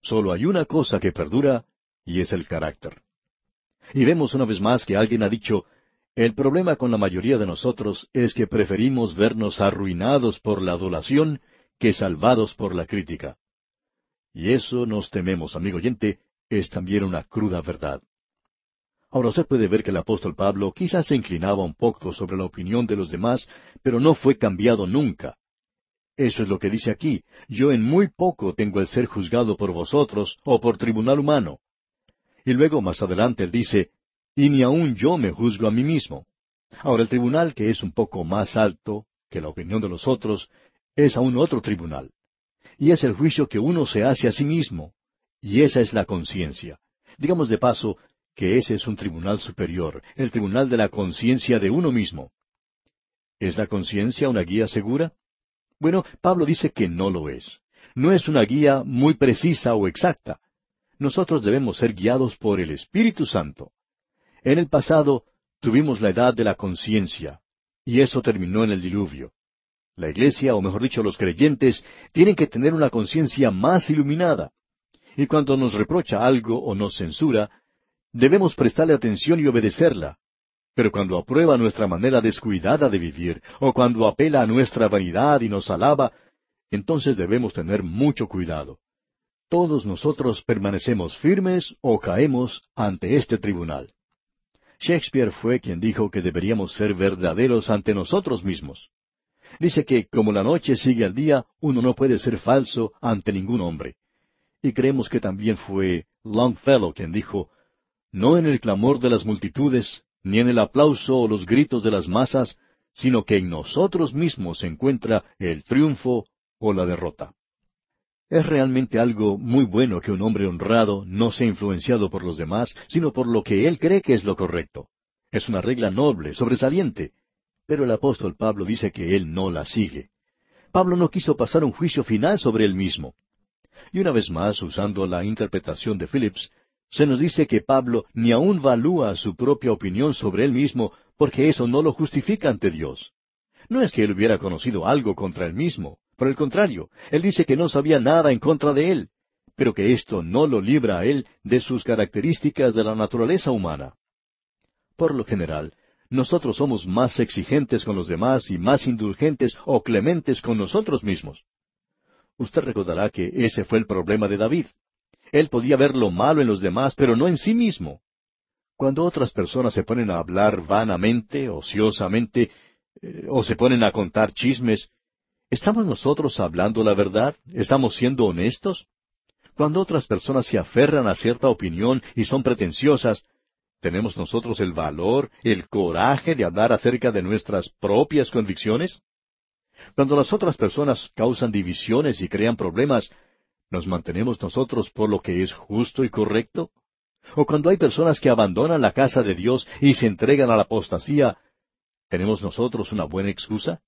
[0.02, 1.64] Solo hay una cosa que perdura,
[2.04, 3.02] y es el carácter.
[3.92, 5.64] Y vemos una vez más que alguien ha dicho,
[6.24, 11.40] el problema con la mayoría de nosotros es que preferimos vernos arruinados por la adulación
[11.78, 13.38] que salvados por la crítica.
[14.34, 16.18] Y eso nos tememos, amigo oyente,
[16.50, 18.02] es también una cruda verdad.
[19.10, 22.44] Ahora usted puede ver que el apóstol Pablo quizás se inclinaba un poco sobre la
[22.44, 23.48] opinión de los demás,
[23.82, 25.38] pero no fue cambiado nunca.
[26.18, 27.24] Eso es lo que dice aquí.
[27.48, 31.60] Yo en muy poco tengo el ser juzgado por vosotros o por tribunal humano.
[32.44, 33.92] Y luego más adelante él dice,
[34.34, 36.26] y ni aun yo me juzgo a mí mismo.
[36.80, 40.48] Ahora el tribunal que es un poco más alto que la opinión de los otros
[40.96, 42.10] es aún otro tribunal.
[42.78, 44.92] Y es el juicio que uno se hace a sí mismo.
[45.40, 46.78] Y esa es la conciencia.
[47.18, 47.96] Digamos de paso
[48.34, 52.32] que ese es un tribunal superior, el tribunal de la conciencia de uno mismo.
[53.38, 55.12] ¿Es la conciencia una guía segura?
[55.78, 57.60] Bueno, Pablo dice que no lo es.
[57.94, 60.40] No es una guía muy precisa o exacta.
[60.98, 63.72] Nosotros debemos ser guiados por el Espíritu Santo.
[64.42, 65.24] En el pasado
[65.60, 67.40] tuvimos la edad de la conciencia,
[67.84, 69.32] y eso terminó en el diluvio.
[69.96, 74.50] La iglesia, o mejor dicho, los creyentes, tienen que tener una conciencia más iluminada.
[75.16, 77.50] Y cuando nos reprocha algo o nos censura,
[78.12, 80.16] debemos prestarle atención y obedecerla.
[80.74, 85.48] Pero cuando aprueba nuestra manera descuidada de vivir, o cuando apela a nuestra vanidad y
[85.48, 86.12] nos alaba,
[86.70, 88.78] entonces debemos tener mucho cuidado.
[89.50, 93.92] Todos nosotros permanecemos firmes o caemos ante este tribunal.
[94.80, 98.88] Shakespeare fue quien dijo que deberíamos ser verdaderos ante nosotros mismos.
[99.58, 103.60] Dice que como la noche sigue al día, uno no puede ser falso ante ningún
[103.60, 103.96] hombre.
[104.62, 107.50] Y creemos que también fue Longfellow quien dijo,
[108.10, 111.90] no en el clamor de las multitudes, ni en el aplauso o los gritos de
[111.90, 112.58] las masas,
[112.94, 116.26] sino que en nosotros mismos se encuentra el triunfo
[116.58, 117.34] o la derrota.
[118.30, 122.72] Es realmente algo muy bueno que un hombre honrado no sea influenciado por los demás,
[122.86, 124.86] sino por lo que él cree que es lo correcto.
[125.32, 127.10] Es una regla noble, sobresaliente.
[127.66, 130.10] Pero el apóstol Pablo dice que él no la sigue.
[130.70, 133.14] Pablo no quiso pasar un juicio final sobre él mismo.
[133.90, 136.52] Y una vez más, usando la interpretación de Phillips,
[136.88, 141.48] se nos dice que Pablo ni aun valúa su propia opinión sobre él mismo, porque
[141.48, 143.12] eso no lo justifica ante Dios.
[143.68, 147.46] No es que él hubiera conocido algo contra él mismo, por el contrario, él dice
[147.46, 149.08] que no sabía nada en contra de él,
[149.56, 153.94] pero que esto no lo libra a él de sus características de la naturaleza humana.
[154.98, 155.72] Por lo general,
[156.10, 161.42] nosotros somos más exigentes con los demás y más indulgentes o clementes con nosotros mismos.
[162.36, 164.66] Usted recordará que ese fue el problema de David.
[165.32, 168.02] Él podía ver lo malo en los demás, pero no en sí mismo.
[168.76, 172.50] Cuando otras personas se ponen a hablar vanamente, ociosamente,
[173.00, 174.90] eh, o se ponen a contar chismes,
[175.50, 177.34] ¿Estamos nosotros hablando la verdad?
[177.52, 178.86] ¿Estamos siendo honestos?
[179.56, 183.24] Cuando otras personas se aferran a cierta opinión y son pretenciosas,
[183.80, 189.02] ¿tenemos nosotros el valor, el coraje de hablar acerca de nuestras propias convicciones?
[189.96, 193.10] Cuando las otras personas causan divisiones y crean problemas,
[193.70, 196.70] ¿nos mantenemos nosotros por lo que es justo y correcto?
[197.34, 200.62] ¿O cuando hay personas que abandonan la casa de Dios y se entregan a la
[200.62, 201.38] apostasía,
[202.08, 203.82] ¿tenemos nosotros una buena excusa?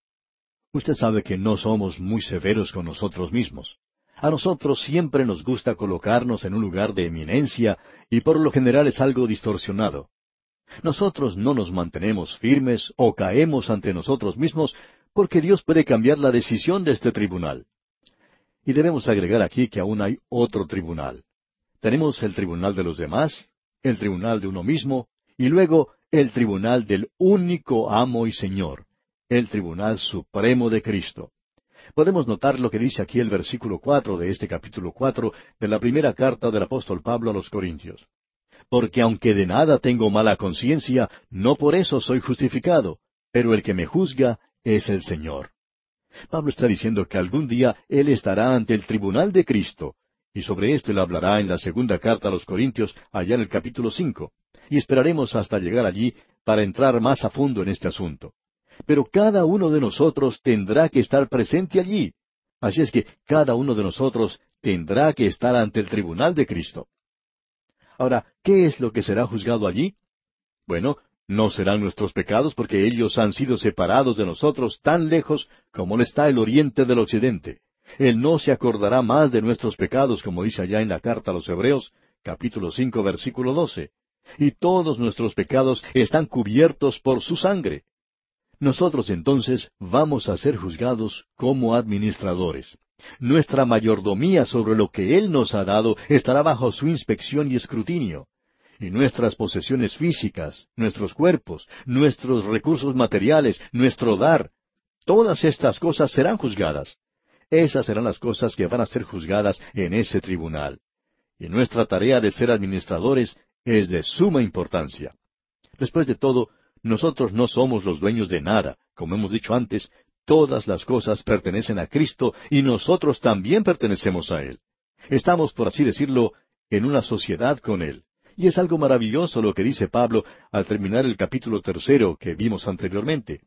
[0.75, 3.77] Usted sabe que no somos muy severos con nosotros mismos.
[4.17, 7.77] A nosotros siempre nos gusta colocarnos en un lugar de eminencia
[8.09, 10.09] y por lo general es algo distorsionado.
[10.83, 14.75] Nosotros no nos mantenemos firmes o caemos ante nosotros mismos
[15.13, 17.67] porque Dios puede cambiar la decisión de este tribunal.
[18.65, 21.23] Y debemos agregar aquí que aún hay otro tribunal.
[21.81, 23.51] Tenemos el tribunal de los demás,
[23.83, 28.87] el tribunal de uno mismo, y luego el tribunal del único amo y Señor,
[29.39, 31.31] el tribunal supremo de Cristo.
[31.95, 35.79] Podemos notar lo que dice aquí el versículo cuatro de este capítulo cuatro de la
[35.79, 38.07] primera carta del apóstol Pablo a los Corintios.
[38.69, 42.99] Porque aunque de nada tengo mala conciencia, no por eso soy justificado,
[43.33, 45.51] pero el que me juzga es el Señor.
[46.31, 49.95] Pablo está diciendo que algún día él estará ante el tribunal de Cristo,
[50.35, 53.49] y sobre esto él hablará en la segunda carta a los Corintios, allá en el
[53.49, 54.33] capítulo cinco,
[54.69, 56.15] y esperaremos hasta llegar allí
[56.45, 58.35] para entrar más a fondo en este asunto.
[58.87, 62.13] Pero cada uno de nosotros tendrá que estar presente allí.
[62.61, 66.87] Así es que cada uno de nosotros tendrá que estar ante el tribunal de Cristo.
[67.99, 69.95] Ahora, ¿qué es lo que será juzgado allí?
[70.67, 70.97] Bueno,
[71.29, 76.29] no serán nuestros pecados porque ellos han sido separados de nosotros tan lejos como está
[76.29, 77.61] el oriente del occidente.
[77.99, 81.35] Él no se acordará más de nuestros pecados, como dice allá en la carta a
[81.35, 81.93] los Hebreos,
[82.23, 83.91] capítulo cinco, versículo doce.
[84.39, 87.85] Y todos nuestros pecados están cubiertos por su sangre.
[88.63, 92.79] Nosotros entonces vamos a ser juzgados como administradores.
[93.19, 98.29] Nuestra mayordomía sobre lo que Él nos ha dado estará bajo su inspección y escrutinio.
[98.79, 104.53] Y nuestras posesiones físicas, nuestros cuerpos, nuestros recursos materiales, nuestro dar,
[105.07, 106.99] todas estas cosas serán juzgadas.
[107.51, 110.79] Esas serán las cosas que van a ser juzgadas en ese tribunal.
[111.37, 115.17] Y nuestra tarea de ser administradores es de suma importancia.
[115.81, 116.51] Después de todo,
[116.83, 118.77] nosotros no somos los dueños de nada.
[118.95, 119.91] Como hemos dicho antes,
[120.25, 124.59] todas las cosas pertenecen a Cristo y nosotros también pertenecemos a Él.
[125.09, 126.33] Estamos, por así decirlo,
[126.71, 128.05] en una sociedad con Él.
[128.37, 132.67] Y es algo maravilloso lo que dice Pablo al terminar el capítulo tercero que vimos
[132.67, 133.43] anteriormente.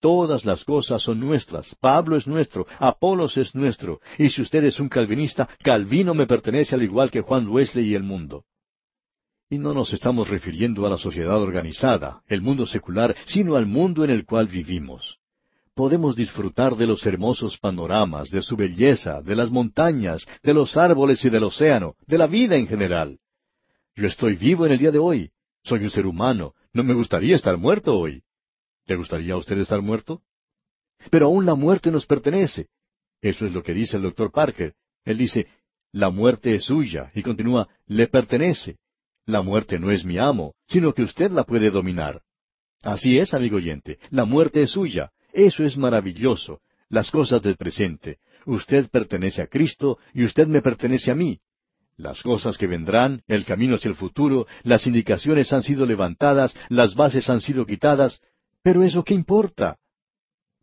[0.00, 1.76] Todas las cosas son nuestras.
[1.78, 4.00] Pablo es nuestro, Apolos es nuestro.
[4.18, 7.94] Y si usted es un calvinista, Calvino me pertenece al igual que Juan Wesley y
[7.94, 8.44] el mundo.
[9.52, 14.04] Y no nos estamos refiriendo a la sociedad organizada, el mundo secular, sino al mundo
[14.04, 15.18] en el cual vivimos.
[15.74, 21.24] Podemos disfrutar de los hermosos panoramas, de su belleza, de las montañas, de los árboles
[21.24, 23.18] y del océano, de la vida en general.
[23.96, 25.32] Yo estoy vivo en el día de hoy.
[25.64, 26.54] Soy un ser humano.
[26.72, 28.22] No me gustaría estar muerto hoy.
[28.86, 30.22] ¿Le gustaría a usted estar muerto?
[31.10, 32.68] Pero aún la muerte nos pertenece.
[33.20, 34.74] Eso es lo que dice el doctor Parker.
[35.04, 35.48] Él dice,
[35.90, 38.78] la muerte es suya, y continúa, le pertenece.
[39.30, 42.20] La muerte no es mi amo, sino que usted la puede dominar.
[42.82, 45.12] Así es, amigo oyente, la muerte es suya.
[45.32, 46.62] Eso es maravilloso.
[46.88, 48.18] Las cosas del presente.
[48.44, 51.38] Usted pertenece a Cristo y usted me pertenece a mí.
[51.96, 56.96] Las cosas que vendrán, el camino hacia el futuro, las indicaciones han sido levantadas, las
[56.96, 58.20] bases han sido quitadas,
[58.64, 59.78] pero eso qué importa?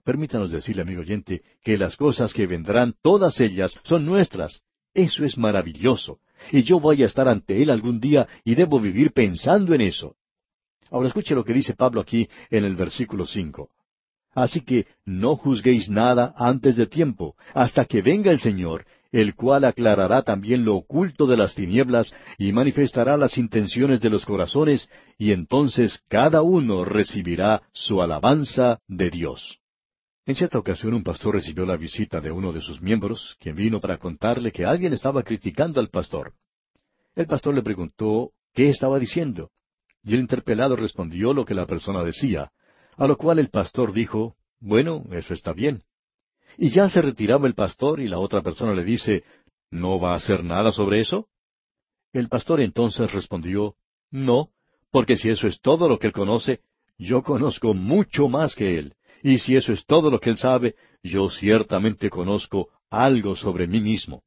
[0.04, 4.62] Permítanos decirle, amigo oyente, que las cosas que vendrán, todas ellas, son nuestras.
[4.94, 6.20] Eso es maravilloso.
[6.52, 10.16] Y yo voy a estar ante Él algún día y debo vivir pensando en eso.
[10.90, 13.70] Ahora escuche lo que dice Pablo aquí en el versículo cinco.
[14.34, 19.66] Así que no juzguéis nada antes de tiempo, hasta que venga el Señor, el cual
[19.66, 25.32] aclarará también lo oculto de las tinieblas y manifestará las intenciones de los corazones, y
[25.32, 29.60] entonces cada uno recibirá su alabanza de Dios.
[30.28, 33.80] En cierta ocasión un pastor recibió la visita de uno de sus miembros, quien vino
[33.80, 36.34] para contarle que alguien estaba criticando al pastor.
[37.16, 39.52] El pastor le preguntó qué estaba diciendo,
[40.04, 42.52] y el interpelado respondió lo que la persona decía,
[42.98, 45.84] a lo cual el pastor dijo, Bueno, eso está bien.
[46.58, 49.24] Y ya se retiraba el pastor y la otra persona le dice,
[49.72, 51.30] ¿No va a hacer nada sobre eso?
[52.12, 53.76] El pastor entonces respondió,
[54.12, 54.50] No,
[54.92, 56.60] porque si eso es todo lo que él conoce,
[56.98, 58.97] yo conozco mucho más que él.
[59.24, 63.80] Y si eso es todo lo que él sabe, yo ciertamente conozco algo sobre mí
[63.80, 64.24] mismo.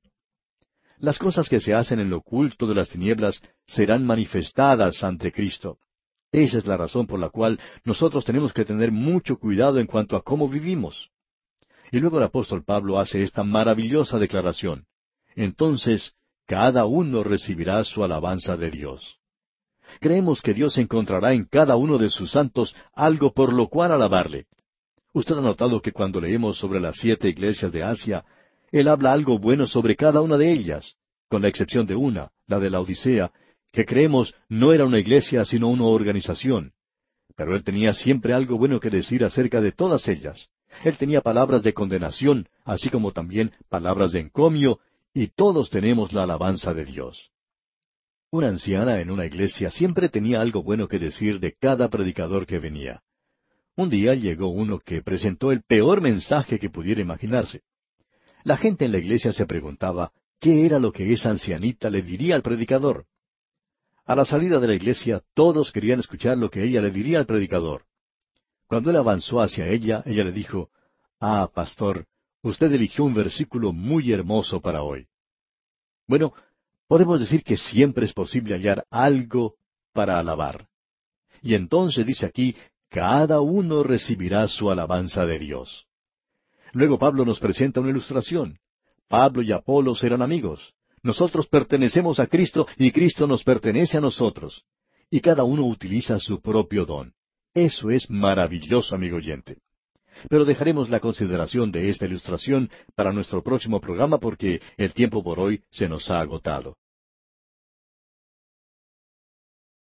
[0.98, 5.78] Las cosas que se hacen en lo oculto de las tinieblas serán manifestadas ante Cristo.
[6.32, 10.16] Esa es la razón por la cual nosotros tenemos que tener mucho cuidado en cuanto
[10.16, 11.10] a cómo vivimos.
[11.90, 14.86] Y luego el apóstol Pablo hace esta maravillosa declaración.
[15.34, 16.14] Entonces,
[16.46, 19.18] cada uno recibirá su alabanza de Dios.
[20.00, 24.46] Creemos que Dios encontrará en cada uno de sus santos algo por lo cual alabarle.
[25.12, 28.24] Usted ha notado que cuando leemos sobre las siete iglesias de Asia,
[28.70, 30.94] Él habla algo bueno sobre cada una de ellas,
[31.28, 33.32] con la excepción de una, la de la Odisea,
[33.72, 36.72] que creemos no era una iglesia sino una organización.
[37.36, 40.50] Pero Él tenía siempre algo bueno que decir acerca de todas ellas.
[40.84, 44.78] Él tenía palabras de condenación, así como también palabras de encomio,
[45.12, 47.30] y todos tenemos la alabanza de Dios.
[48.30, 52.60] Una anciana en una iglesia siempre tenía algo bueno que decir de cada predicador que
[52.60, 53.02] venía.
[53.80, 57.62] Un día llegó uno que presentó el peor mensaje que pudiera imaginarse.
[58.44, 62.34] La gente en la iglesia se preguntaba qué era lo que esa ancianita le diría
[62.34, 63.06] al predicador.
[64.04, 67.24] A la salida de la iglesia todos querían escuchar lo que ella le diría al
[67.24, 67.86] predicador.
[68.66, 70.68] Cuando él avanzó hacia ella, ella le dijo,
[71.18, 72.04] Ah, pastor,
[72.42, 75.06] usted eligió un versículo muy hermoso para hoy.
[76.06, 76.34] Bueno,
[76.86, 79.54] podemos decir que siempre es posible hallar algo
[79.94, 80.68] para alabar.
[81.40, 82.54] Y entonces dice aquí,
[82.90, 85.86] cada uno recibirá su alabanza de Dios.
[86.72, 88.58] Luego Pablo nos presenta una ilustración.
[89.08, 90.74] Pablo y Apolos eran amigos.
[91.02, 94.64] Nosotros pertenecemos a Cristo y Cristo nos pertenece a nosotros.
[95.08, 97.14] Y cada uno utiliza su propio don.
[97.54, 99.58] Eso es maravilloso, amigo oyente.
[100.28, 105.38] Pero dejaremos la consideración de esta ilustración para nuestro próximo programa porque el tiempo por
[105.40, 106.76] hoy se nos ha agotado.